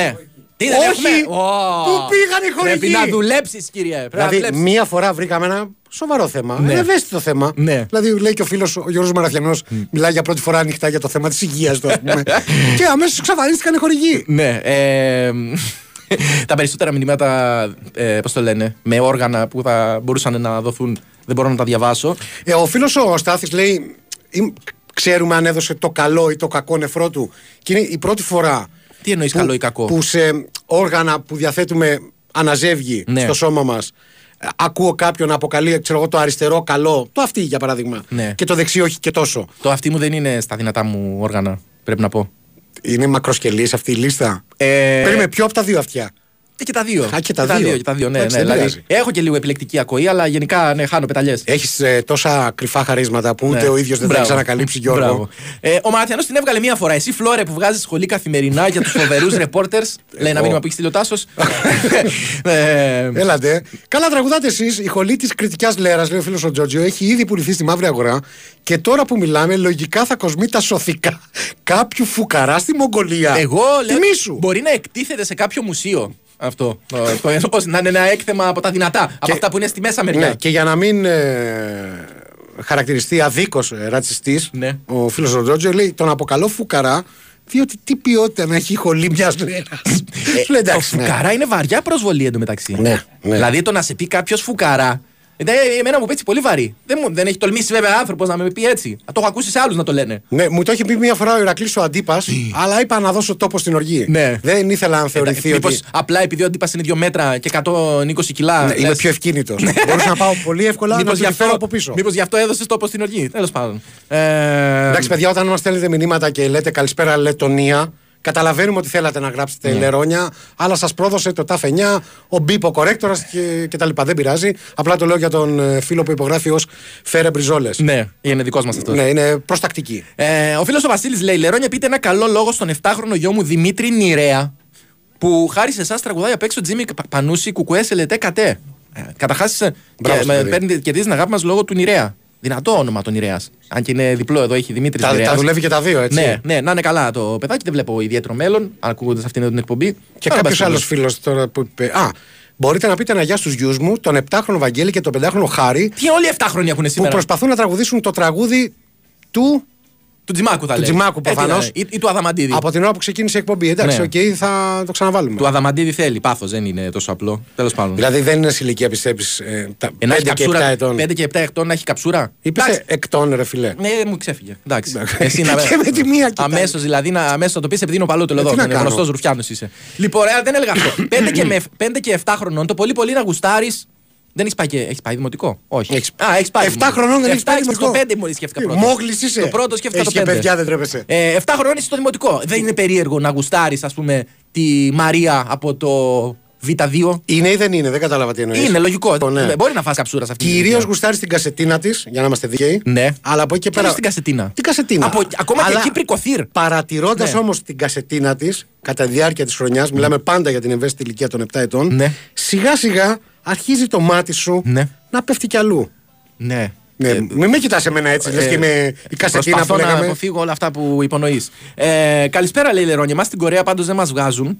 Ναι. 0.65 0.71
Τι 0.75 0.79
δεν 0.79 0.89
Όχι! 0.89 1.01
έχουμε; 1.05 1.37
Ω. 1.41 1.83
Πού 1.83 1.91
πήγαν 2.09 2.49
οι 2.49 2.51
χορηγοί; 2.57 2.77
Πρέπει 2.77 2.93
να 2.93 3.07
δουλέψεις, 3.07 3.69
κύριε. 3.71 3.95
Πρέπει 3.95 4.15
να 4.15 4.27
Δηλαδή, 4.27 4.35
δουλέψεις. 4.35 4.61
μία 4.63 4.83
φορά 4.85 5.13
βρήκαμε 5.13 5.45
ένα 5.45 5.67
σοβαρό 5.89 6.27
θέμα. 6.27 6.59
Ναι. 6.59 6.71
Ένα 6.71 6.79
ευαίσθητο 6.81 7.19
θέμα. 7.19 7.51
Ναι. 7.55 7.85
Δηλαδή, 7.89 8.19
λέει 8.19 8.33
και 8.33 8.41
ο 8.41 8.45
φίλος 8.45 8.77
ο 8.77 8.85
Γιώργος 8.87 9.11
Μαραθιανός, 9.11 9.63
μιλάει 9.91 10.11
για 10.11 10.21
πρώτη 10.21 10.41
φορά 10.41 10.59
ανοιχτά 10.59 10.87
για 10.89 10.99
το 10.99 11.07
θέμα 11.07 11.29
της 11.29 11.41
υγείας 11.41 11.79
του, 11.79 11.87
ας 11.89 11.99
πούμε. 11.99 12.23
και 12.77 12.85
αμέσως 12.91 13.19
εξαφανίστηκαν 13.19 13.73
οι 13.73 13.77
χορηγοί. 13.77 14.23
Ναι. 14.27 14.59
Ε, 14.63 15.31
τα 16.47 16.55
περισσότερα 16.55 16.91
μηνύματα, 16.91 17.61
ε, 17.93 18.19
πώς 18.21 18.33
το 18.33 18.41
λένε, 18.41 18.75
με 18.83 18.99
όργανα 18.99 19.47
που 19.47 19.61
θα 19.61 19.99
μπορούσαν 20.03 20.41
να 20.41 20.61
δοθούν, 20.61 20.97
δεν 21.25 21.35
μπορώ 21.35 21.49
να 21.49 21.55
τα 21.55 21.63
διαβάσω. 21.63 22.15
Ε, 22.43 22.53
ο 22.53 22.65
φίλος 22.65 22.95
ο 22.95 23.17
Στάθης 23.17 23.51
λέει, 23.51 23.95
«Εμ, 24.29 24.53
ξέρουμε 24.93 25.35
αν 25.35 25.45
έδωσε 25.45 25.73
το 25.73 25.89
καλό 25.89 26.29
ή 26.29 26.35
το 26.35 26.47
κακό 26.47 26.77
νεφρό 26.77 27.09
του. 27.09 27.31
Και 27.63 27.73
είναι 27.73 27.87
η 27.87 27.97
πρώτη 27.97 28.21
φορά. 28.21 28.67
Τι 29.03 29.11
εννοείς 29.11 29.31
που- 29.31 29.37
καλό 29.37 29.53
ή 29.53 29.57
κακό; 29.57 29.85
Που 29.85 30.01
σε 30.01 30.45
όργανα 30.65 31.19
που 31.21 31.35
διαθέτουμε 31.35 31.99
αναζεύγει 32.33 33.03
Ναι. 33.07 33.21
στο 33.21 33.33
σώμα 33.33 33.63
μας. 33.63 33.91
Ακούω 34.55 34.95
κάποιον 34.95 35.27
να 35.27 35.35
αποκαλεί 35.35 35.79
ξέρω 35.79 35.99
εγώ, 35.99 36.07
το 36.07 36.17
αριστερό 36.17 36.63
καλό, 36.63 37.07
το 37.11 37.21
αυτή 37.21 37.41
για 37.41 37.59
παράδειγμα. 37.59 38.03
Ναι. 38.09 38.33
Και 38.37 38.45
το 38.45 38.55
δεξί 38.55 38.81
όχι 38.81 38.99
και 38.99 39.11
τόσο. 39.11 39.47
Το 39.61 39.71
αυτή 39.71 39.89
μου 39.89 39.97
δεν 39.97 40.13
είναι 40.13 40.41
στα 40.41 40.55
δυνατά 40.55 40.83
μου 40.83 41.17
όργανα, 41.21 41.59
πρέπει 41.83 42.01
να 42.01 42.09
πω. 42.09 42.29
Είναι 42.81 43.07
μακροσκελής 43.07 43.73
αυτή 43.73 43.91
η 43.91 43.95
λίστα; 43.95 44.45
Ε, 44.57 45.01
Περίμενε 45.03 45.27
πιο 45.27 45.45
από 45.45 45.53
τα 45.53 45.63
δύο 45.63 45.79
αυτιά; 45.79 46.11
Ε, 46.57 46.63
και 46.63 46.71
τα 46.73 46.83
δύο. 46.83 47.03
Α, 47.03 47.19
και 47.19 47.33
τα 47.33 47.45
δύο. 47.45 47.77
Και 47.77 47.83
τα 47.83 47.93
δύο, 47.93 48.09
ναι, 48.09 48.17
Εντάξει, 48.17 48.35
ναι, 48.37 48.43
δεν 48.43 48.53
δηλαδή, 48.53 48.69
πειράζει. 48.75 48.99
έχω 49.01 49.11
και 49.11 49.21
λίγο 49.21 49.35
επιλεκτική 49.35 49.79
ακοή, 49.79 50.07
αλλά 50.07 50.27
γενικά 50.27 50.73
ναι, 50.73 50.85
χάνω 50.85 51.05
πεταλιές. 51.05 51.41
Έχεις 51.45 51.81
τόσα 52.05 52.51
κρυφά 52.55 52.83
χαρίσματα 52.83 53.35
που 53.35 53.47
ούτε 53.47 53.61
Ναι. 53.61 53.67
ο 53.67 53.77
ίδιος 53.77 53.99
δεν 53.99 54.07
θα 54.07 54.13
Μπράβο. 54.13 54.23
έχει 54.23 54.31
ανακαλύψει, 54.31 54.79
Γιώργο. 54.79 54.99
Μπράβο. 55.05 55.29
Ε, 55.59 55.77
ο 55.83 55.89
Μαραθιανός 55.89 56.25
την 56.25 56.35
έβγαλε 56.35 56.59
μία 56.59 56.75
φορά. 56.75 56.93
Εσύ, 56.93 57.11
Φλόρε, 57.11 57.43
που 57.43 57.53
βγάζεις 57.53 57.81
σχολή 57.81 58.05
καθημερινά 58.05 58.67
για 58.67 58.81
τους 58.81 58.91
φοβερούς 58.91 59.35
ρεπόρτερς. 59.43 59.95
Λέει 60.17 60.31
ένα 60.31 60.39
μήνυμα 60.41 60.59
που 60.59 60.65
έχεις 60.65 60.73
στείλει 60.73 60.87
ο 60.87 60.91
Τάσος. 60.91 61.25
ε, 62.43 63.11
Έλατε. 63.13 63.63
Καλά, 63.87 64.07
τραγουδάτε 64.09 64.47
εσείς. 64.47 64.79
Η 64.79 64.87
χολή 64.87 65.15
της 65.15 65.35
κριτικά 65.35 65.73
λέρας, 65.77 66.09
λέει 66.09 66.19
ο 66.19 66.21
φίλος 66.21 66.43
ο 66.43 66.51
Τζότζιο, 66.51 66.81
έχει 66.81 67.05
ήδη 67.05 67.25
πουληθεί 67.25 67.53
στη 67.53 67.63
μαύρη 67.63 67.85
αγορά 67.85 68.19
και 68.63 68.77
τώρα 68.77 69.05
που 69.05 69.17
μιλάμε, 69.17 69.55
λογικά 69.55 70.05
θα 70.05 70.15
κοσμεί 70.15 70.47
τα 70.47 70.59
σωθικά 70.61 71.21
κάποιου 71.63 72.05
φουκαρά 72.05 72.57
στη 72.59 72.73
Μογγολία. 72.73 73.35
Εγώ 73.37 73.61
λέω. 73.85 73.97
Τιμή 73.99 74.15
σου. 74.15 74.37
Μπορεί 74.41 74.61
να 74.61 74.69
εκτίθεται 74.71 75.25
σε 75.25 75.33
κάποιο 75.33 75.61
μουσείο 75.61 76.15
αυτό. 76.47 76.79
Το- 76.85 76.97
το- 77.21 77.49
ως 77.51 77.65
να 77.65 77.77
είναι 77.77 77.89
ένα 77.89 78.11
έκθεμα 78.11 78.47
από 78.47 78.61
τα 78.61 78.71
δυνατά. 78.71 79.11
Από 79.19 79.33
αυτά 79.33 79.49
που 79.51 79.57
είναι 79.57 79.67
στη 79.67 79.79
μέσα 79.79 80.03
μεριά. 80.03 80.27
Ναι, 80.27 80.33
και 80.35 80.49
για 80.49 80.63
να 80.63 80.75
μην 80.75 81.05
ε, 81.05 82.05
χαρακτηριστεί 82.61 83.21
αδίκως 83.21 83.71
ε, 83.71 83.87
ρατσιστής, 83.87 84.49
Ναι. 84.53 84.77
ο 84.85 85.09
φίλος 85.09 85.33
ο 85.33 85.43
Τζότζιο 85.43 85.71
λέει 85.71 85.93
τον 85.93 86.09
αποκαλώ 86.09 86.47
φουκαρά, 86.47 87.03
διότι 87.45 87.75
τι 87.83 87.95
ποιότητα 87.95 88.45
να 88.45 88.55
έχει 88.55 88.73
η 88.73 88.75
χολή 88.75 89.09
μια 89.11 89.33
λέρα. 89.43 89.63
Ε, 90.59 90.61
το 90.73 90.79
φουκαρά 90.79 91.31
είναι 91.31 91.45
βαριά 91.45 91.81
προσβολή 91.81 92.25
εντωμεταξύ. 92.25 92.75
Ναι, 92.79 93.03
ναι. 93.21 93.33
Δηλαδή 93.35 93.61
το 93.61 93.71
να 93.71 93.81
σε 93.81 93.93
πει 93.93 94.07
κάποιος 94.07 94.41
φουκαρά. 94.41 95.01
Ε, 95.37 95.43
εμένα 95.79 95.99
μου 95.99 96.05
πει 96.05 96.11
έτσι 96.11 96.23
πολύ 96.23 96.39
βαρύ. 96.39 96.75
Δεν, 96.85 96.97
μου, 97.01 97.13
δεν 97.13 97.27
έχει 97.27 97.37
τολμήσει 97.37 97.73
βέβαια 97.73 97.91
άνθρωπος 97.99 98.27
να 98.27 98.37
με 98.37 98.51
πει 98.51 98.65
έτσι. 98.65 98.97
Το 99.05 99.11
έχω 99.15 99.27
ακούσει 99.27 99.51
σε 99.51 99.59
άλλους 99.59 99.75
να 99.75 99.83
το 99.83 99.91
λένε. 99.93 100.21
Ναι, 100.29 100.49
μου 100.49 100.63
το 100.63 100.71
έχει 100.71 100.85
πει 100.85 100.95
μία 100.97 101.13
φορά 101.15 101.35
ο 101.35 101.39
Ηρακλής 101.41 101.77
ο 101.77 101.81
αντίπας, 101.81 102.27
αλλά 102.63 102.81
είπα 102.81 102.99
να 102.99 103.11
δώσω 103.11 103.35
τόπο 103.35 103.57
στην 103.57 103.75
οργή. 103.75 104.05
Ναι. 104.09 104.39
Δεν 104.41 104.69
ήθελα 104.69 105.01
να 105.01 105.07
θεωρηθεί 105.07 105.51
Μήπω 105.51 105.67
ότι. 105.67 105.79
απλά 105.91 106.21
επειδή 106.21 106.43
ο 106.43 106.45
αντίπας 106.45 106.73
είναι 106.73 106.83
2 106.87 106.93
μέτρα 106.95 107.37
και 107.37 107.49
120 107.63 108.31
κιλά. 108.33 108.65
Ναι, 108.65 108.73
είμαι 108.77 108.95
πιο 108.95 109.09
ευκίνητος. 109.09 109.63
Μπορούσα 109.87 110.07
να 110.09 110.15
πάω 110.15 110.31
πολύ 110.43 110.65
εύκολα 110.65 110.91
να 110.95 110.97
Μήπω 111.01 111.09
το 111.09 111.15
γι' 111.15 111.23
φέρω 111.23 111.35
αυτό, 111.39 111.55
από 111.55 111.67
πίσω. 111.67 111.93
μήπως 111.95 112.13
γι' 112.13 112.21
αυτό 112.21 112.37
έδωσες 112.37 112.65
τόπο 112.65 112.87
στην 112.87 113.01
οργή. 113.01 113.29
Τέλος 113.29 113.51
πάντων. 113.51 113.81
Ε, 114.07 114.87
Εντάξει, 114.89 115.09
παιδιά, 115.09 115.29
όταν 115.29 115.47
μας 115.47 115.59
στέλνετε 115.59 115.89
μηνύματα 115.89 116.29
και 116.29 116.47
λέτε 116.47 116.71
καλησπέρα 116.71 117.17
Λετωνία, 117.17 117.93
καταλαβαίνουμε 118.23 118.77
ότι 118.77 118.87
θέλατε 118.87 119.19
να 119.19 119.29
γράψετε 119.29 119.71
Ναι. 119.71 119.79
Λερόνια, 119.79 120.29
αλλά 120.55 120.75
σας 120.75 120.93
πρόδωσε 120.93 121.31
το 121.33 121.43
ΤΑΦ 121.43 121.61
9, 121.63 121.99
ο 122.27 122.39
Μπίπο 122.39 122.71
κορέκτορα 122.71 123.15
και, 123.31 123.67
και 123.69 123.77
τα 123.77 123.85
λοιπά. 123.85 124.03
Δεν 124.03 124.15
πειράζει. 124.15 124.51
Απλά 124.75 124.95
το 124.95 125.05
λέω 125.05 125.17
για 125.17 125.29
τον 125.29 125.59
ε, 125.59 125.81
φίλο 125.81 126.03
που 126.03 126.11
υπογράφει 126.11 126.49
ως 126.49 126.65
Φέρε 127.03 127.29
Μπριζόλες. 127.29 127.79
ναι, 127.79 128.07
είναι 128.21 128.43
δικός 128.43 128.65
μας 128.65 128.77
αυτός. 128.77 128.95
Ναι, 128.95 129.01
είναι 129.01 129.37
προστακτική. 129.37 130.03
Ε, 130.15 130.55
ο 130.55 130.63
φίλος 130.65 130.83
ο 130.83 130.87
Βασίλης 130.87 131.21
λέει: 131.21 131.37
Λερόνια, 131.37 131.67
πείτε 131.69 131.85
ένα 131.85 131.99
καλό 131.99 132.27
λόγο 132.27 132.51
στον 132.51 132.69
7χρονο 132.81 133.15
γιο 133.15 133.31
μου 133.33 133.43
Δημήτρη 133.43 133.89
Νηρέα 133.91 134.53
που 135.17 135.47
χάρη 135.53 135.71
σε 135.71 135.81
εσάς 135.81 136.01
τραγουδάει 136.01 136.31
απ' 136.31 136.43
έξω 136.43 136.61
Τζίμι 136.61 136.83
Πανούση, 137.09 137.51
Κουκουέ, 137.51 137.83
Σελετέ, 137.83 138.17
Κατέ. 138.17 138.59
Καταρχάς, 139.17 139.61
Μπράβο 140.01 140.21
στο 140.21 140.33
παιδί. 140.49 140.79
κερδίζει 140.79 141.03
την 141.03 141.13
αγάπη 141.13 141.31
μας 141.31 141.43
λόγω 141.43 141.63
του 141.63 141.73
Νηρέα. 141.73 142.15
Δυνατό 142.43 142.77
όνομα 142.77 143.01
τον 143.01 143.13
Νηρέα. 143.13 143.39
Αν 143.67 143.83
και 143.83 143.91
είναι 143.91 144.15
διπλό 144.15 144.41
εδώ, 144.41 144.53
έχει 144.53 144.73
Δημήτρης 144.73 145.01
Τα, 145.05 145.15
τα 145.21 145.35
δουλεύει 145.35 145.61
και 145.61 145.67
τα 145.67 145.81
δύο, 145.81 145.99
έτσι. 145.99 146.19
Ναι, 146.19 146.35
ναι, 146.43 146.61
να 146.61 146.71
είναι 146.71 146.81
καλά 146.81 147.11
το 147.11 147.37
παιδάκι, 147.39 147.63
δεν 147.63 147.73
βλέπω 147.73 148.01
ιδιαίτερο 148.01 148.33
μέλλον, 148.33 148.71
ακούγοντας 148.79 149.25
αυτήν 149.25 149.47
την 149.47 149.57
εκπομπή. 149.57 149.97
Και 150.19 150.29
Αλλά, 150.31 150.41
κάποιος 150.41 150.59
εν 150.59 150.65
άλλος 150.65 150.79
πάση 150.79 150.93
φίλος 150.93 151.19
τώρα 151.19 151.47
που 151.47 151.61
είπε. 151.61 151.91
Α, 151.97 152.09
μπορείτε 152.55 152.87
να 152.87 152.95
πείτε 152.95 153.11
ένα 153.11 153.21
γεια 153.21 153.37
στους 153.37 153.53
γιους 153.53 153.77
μου, 153.77 153.99
τον 153.99 154.17
7χρονο 154.29 154.57
Βαγγέλη 154.57 154.91
και 154.91 155.01
τον 155.01 155.11
5χρονο 155.15 155.45
Χάρη, 155.49 155.79
περιπτώσει. 155.79 156.05
Τι 156.05 156.09
όλοι 156.09 156.27
7 156.37 156.45
χρόνια 156.49 156.71
έχουν 156.71 156.83
που 156.83 156.89
σήμερα; 156.89 157.11
προσπαθούν 157.11 157.49
να 157.49 157.55
τραγουδήσουν 157.55 158.01
το 158.01 158.11
τραγούδι 158.11 158.73
του 159.31 159.63
Του 160.25 160.33
Τζιμάκου 160.33 160.65
θα 160.67 160.73
Του 160.73 160.79
λέει. 160.79 160.89
Τζιμάκου, 160.89 161.19
Ε, 161.25 161.29
τι 161.29 161.33
προφανώς. 161.35 161.65
να- 161.65 161.71
Ή, 161.73 161.85
ή 161.89 161.97
του 161.99 162.09
Αδαμαντίδη. 162.09 162.53
από 162.55 162.71
την 162.71 162.81
ώρα 162.83 162.91
που 162.91 162.97
ξεκίνησε 162.99 163.37
η 163.37 163.39
εκπομπή. 163.39 163.69
Εντάξει, 163.69 163.97
Ναι. 163.97 164.03
οκ, 164.03 164.35
θα 164.37 164.83
το 164.85 164.91
ξαναβάλουμε. 164.91 165.35
Του 165.37 165.47
Αδαμαντίδη 165.47 165.91
θέλει. 165.91 166.19
Πάθος 166.19 166.51
δεν 166.51 166.65
είναι 166.65 166.89
τόσο 166.89 167.11
απλό. 167.11 167.43
Τέλος 167.55 167.73
πάντων. 167.73 167.95
Δηλαδή 167.95 168.21
δεν 168.21 168.37
είναι 168.37 168.49
σε 168.51 168.63
ηλικία, 168.63 168.89
πιστεύεις. 168.89 169.39
Ε, 169.39 169.69
τα 169.77 169.89
Ε, 169.99 170.05
να 170.05 170.15
έχει 170.15 170.23
5 170.23 170.33
και 170.33 170.43
7 170.43 170.45
καψούρα, 170.45 170.65
ετών; 170.69 170.95
5 170.95 171.13
και 171.13 171.23
7 171.23 171.39
ετών 171.39 171.67
να 171.67 171.73
έχει 171.73 171.83
καψούρα; 171.83 172.31
Είπες 172.41 172.81
εκτών, 172.85 173.35
ρε 173.35 173.43
φιλέ. 173.43 173.73
Ναι, 173.79 173.89
μου 174.07 174.17
ξέφυγε. 174.17 174.57
Εντάξει. 174.65 174.93
Εντάξει. 174.97 175.41
Και 175.69 175.77
με 175.85 175.91
τη 175.91 176.03
μία 176.07 176.27
κοιτάει. 176.27 176.45
Αμέσως 176.45 176.81
δηλαδή 176.81 177.11
να, 177.11 177.25
αμέσως 177.25 177.55
να 177.55 177.61
το 177.61 177.67
πεις 177.67 177.81
επειδή 177.81 177.95
είναι 177.95 178.03
ο 178.03 178.07
παλού 178.07 178.25
του 178.25 178.33
Ε, 178.33 178.35
τι 178.35 178.41
εδώ. 178.41 178.55
να 178.55 178.63
Είναι 178.63 178.73
κάνω; 178.73 178.85
γνωστός 178.85 179.07
Ρουφιάνος 179.09 179.49
είσαι. 179.49 179.69
Λοιπόν, 179.97 180.23
ρε, 180.23 180.29
δεν 180.43 180.55
έλεγα 180.55 180.71
αυτό. 180.71 180.89
5 181.27 181.31
και, 181.31 181.45
με, 181.45 181.59
5 181.77 181.99
και 181.99 182.19
7 182.25 182.33
χρονών 182.37 182.67
το 182.67 182.73
πολύ 182.73 182.93
πολύ 182.93 183.13
να 183.13 183.21
γουστάρεις. 183.21 183.87
Δεν 184.35 184.45
έχεις 184.45 184.55
πάει, 184.55 184.67
και- 184.67 184.81
έχεις 184.81 185.01
πάει 185.01 185.15
δημοτικό; 185.15 185.59
Όχι. 185.67 185.93
Έχεις- 185.93 186.11
Α, 186.17 186.35
έχεις 186.37 186.51
πάει. 186.51 186.65
7 186.67 186.89
χρονών 186.91 187.21
δεν 187.21 187.31
έχεις 187.31 187.43
πάει 187.43 187.55
έχεις 187.55 187.67
δημοτικό. 187.67 187.91
Το 187.91 187.99
5 187.99 188.15
μου 188.17 188.33
σκέφτηκα 188.33 188.61
πρώτο. 188.65 188.79
Μόγλης 188.79 189.21
είσαι. 189.21 189.41
Το 189.41 189.47
πρώτο 189.47 189.75
σκέφτηκα 189.77 190.01
Έχεις 190.01 190.13
το 190.13 190.19
και 190.19 190.25
5. 190.25 190.33
παιδιά, 190.33 190.55
δεν 190.55 190.65
τρέπεσαι. 190.65 191.03
Ε, 191.05 191.33
7 191.35 191.53
χρονών 191.57 191.73
είσαι 191.77 191.85
στο 191.85 191.95
δημοτικό. 191.95 192.41
Δεν 192.45 192.59
είναι 192.59 192.73
περίεργο 192.73 193.19
να 193.19 193.29
γουστάρεις, 193.29 193.83
ας 193.83 193.93
πούμε, 193.93 194.25
τη 194.51 194.89
Μαρία 194.93 195.45
από 195.47 195.75
το 195.75 195.89
Β2. 196.67 197.21
Είναι 197.25 197.49
ή 197.49 197.55
δεν 197.55 197.73
είναι, 197.73 197.89
δεν 197.89 197.99
κατάλαβα 197.99 198.33
τι 198.33 198.41
εννοείς. 198.41 198.67
Είναι 198.67 198.79
λογικό. 198.79 199.29
Ναι. 199.29 199.41
Ε, 199.41 199.55
Μπορεί 199.55 199.73
να 199.73 199.81
φας 199.81 199.95
καψούρα 199.95 200.25
σε 200.25 200.31
αυτή 200.31 200.43
την 200.43 200.53
Κυρίως 200.53 200.69
ηλικία. 200.71 200.87
γουστάρεις 200.87 201.19
την 201.19 201.29
κασετίνα 201.29 201.79
της, 201.79 202.05
για 202.09 202.21
να 202.21 202.27
είμαστε 202.27 202.47
δίκαιοι. 202.47 202.81
Ναι. 202.85 203.07
Αλλά 203.21 203.41
από 203.43 203.55
εκεί 203.55 203.63
και 203.63 203.69
Τι 203.69 203.75
πέρα. 203.75 203.85
λες 203.87 203.95
την 203.95 204.03
κασετίνα; 204.03 204.51
Την 204.53 204.63
κασετίνα. 204.63 205.05
Από- 205.05 205.21
ακόμα 205.37 205.61
και 205.61 205.67
Αλλά 205.71 205.81
Κύπρη 205.81 206.05
Κοθήρ. 206.05 206.45
Παρατηρώντας 206.45 207.33
Ναι. 207.33 207.39
όμως 207.39 207.61
την 207.63 207.77
κασετίνα 207.77 208.35
της 208.35 208.65
κατά 208.81 209.05
τη 209.05 209.11
διάρκεια 209.11 209.45
της 209.45 209.55
χρονιάς, 209.55 209.91
μιλάμε 209.91 210.17
πάντα 210.17 210.49
για 210.49 210.61
την 210.61 210.71
ευαίσθητη 210.71 211.03
ηλικία 211.03 211.27
των 211.27 211.41
7 211.41 211.59
ετών. 211.59 211.95
Ναι. 211.95 212.11
Σιγά 212.33 212.75
σιγά 212.75 213.17
αρχίζει 213.43 213.87
το 213.87 213.99
μάτι 213.99 214.31
σου 214.31 214.61
Ναι. 214.65 214.87
να 215.09 215.23
πέφτει 215.23 215.47
κι 215.47 215.57
αλλού. 215.57 215.89
Ναι. 216.37 216.71
Ναι, 216.95 217.09
Ε, 217.09 217.19
μην 217.29 217.49
με 217.49 217.57
κοιτάς 217.57 217.85
εμένα 217.85 218.09
έτσι, 218.09 218.31
λες 218.31 218.47
και 218.47 218.53
είμαι 218.53 218.93
η 219.09 219.15
κασετίνα 219.15 219.57
που 219.57 219.65
Προσπαθώ 219.65 219.81
να 219.81 219.87
λέγαμε. 219.87 220.05
αποφύγω 220.05 220.39
όλα 220.39 220.51
αυτά 220.51 220.71
που 220.71 220.99
υπονοείς. 221.03 221.51
Ε, 221.75 222.27
καλησπέρα, 222.29 222.73
λέει 222.73 222.83
η 222.83 222.85
Λερόνια. 222.85 223.13
Εμά 223.13 223.23
στην 223.23 223.37
Κορέα 223.39 223.63
πάντως 223.63 223.85
δεν 223.85 223.95
μας 223.95 224.11
βγάζουν. 224.11 224.59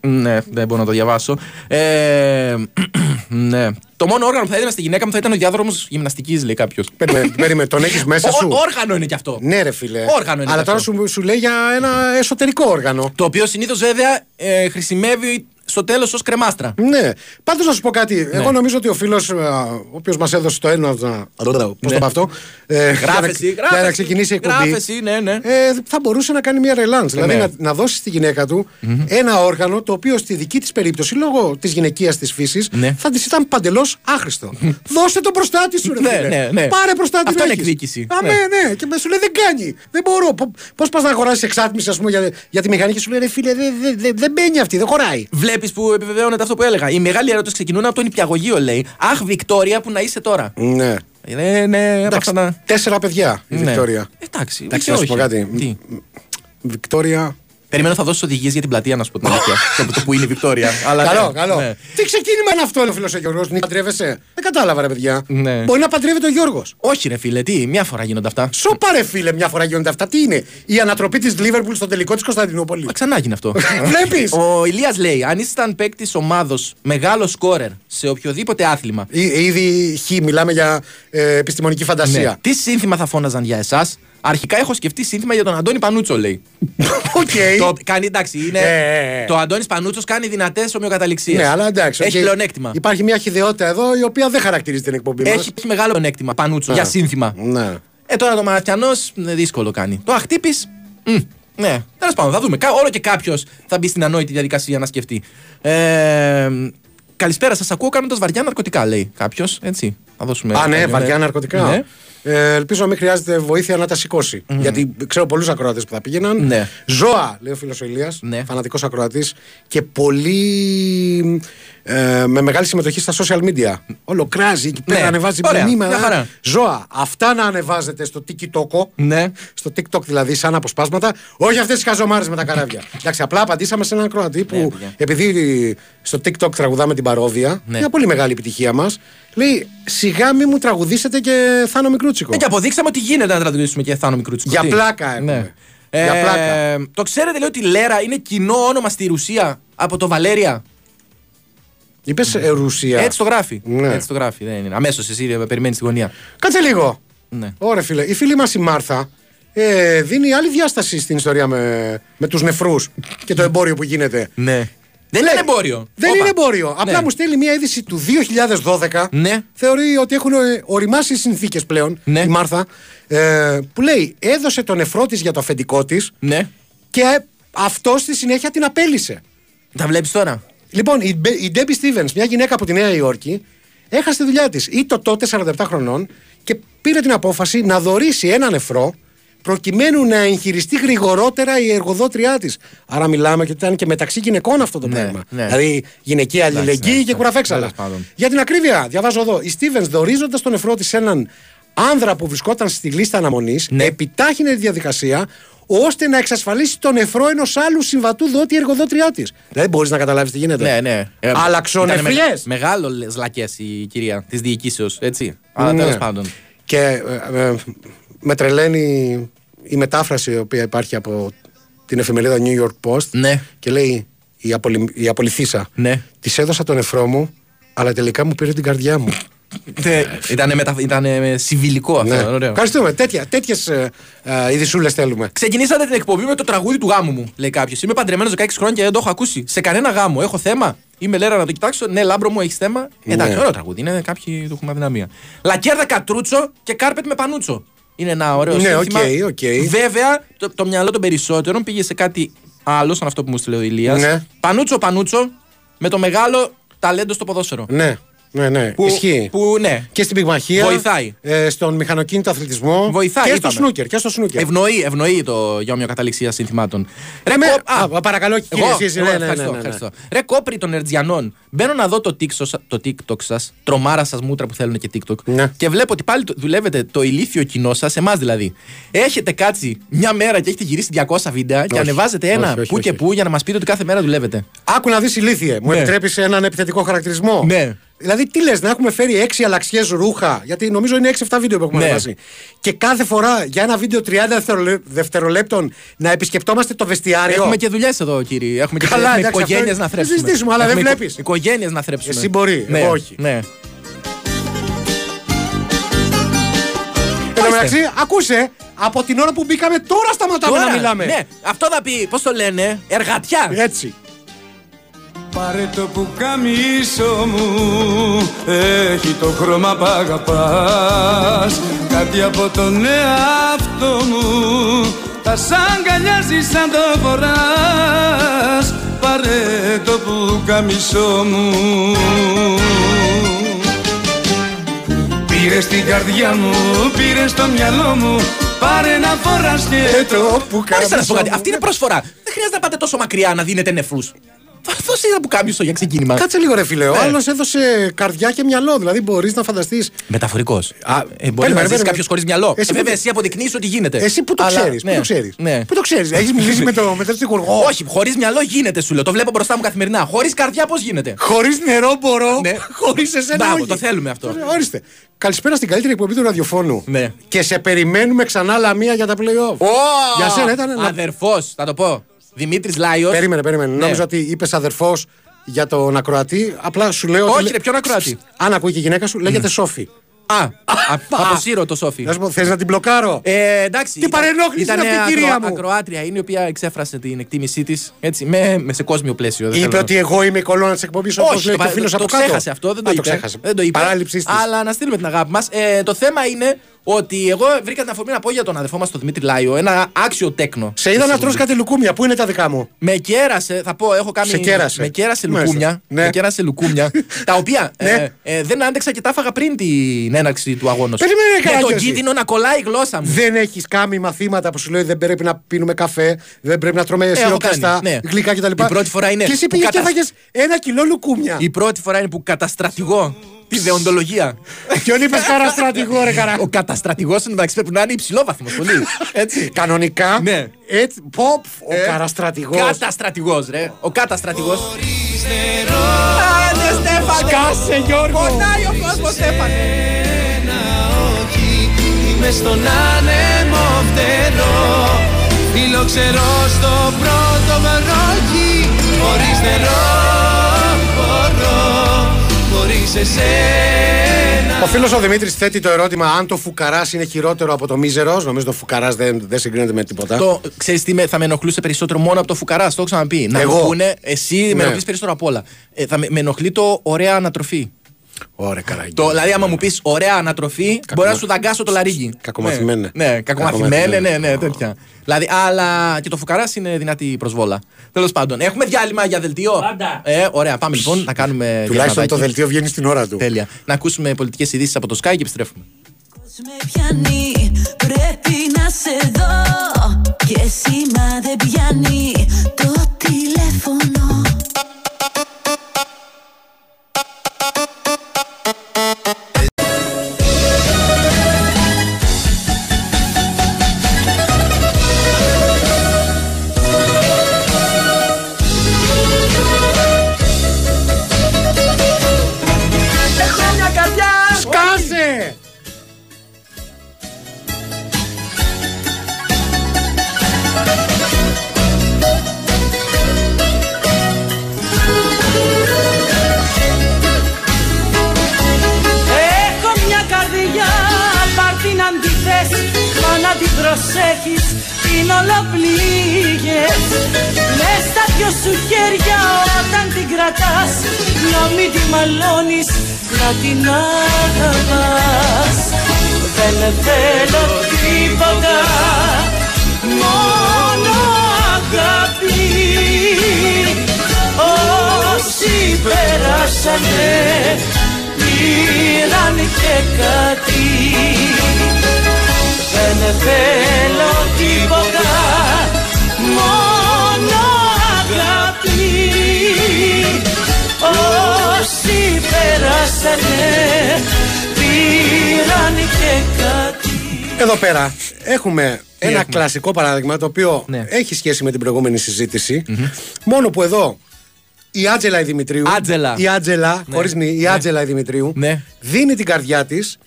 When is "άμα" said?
469.32-469.46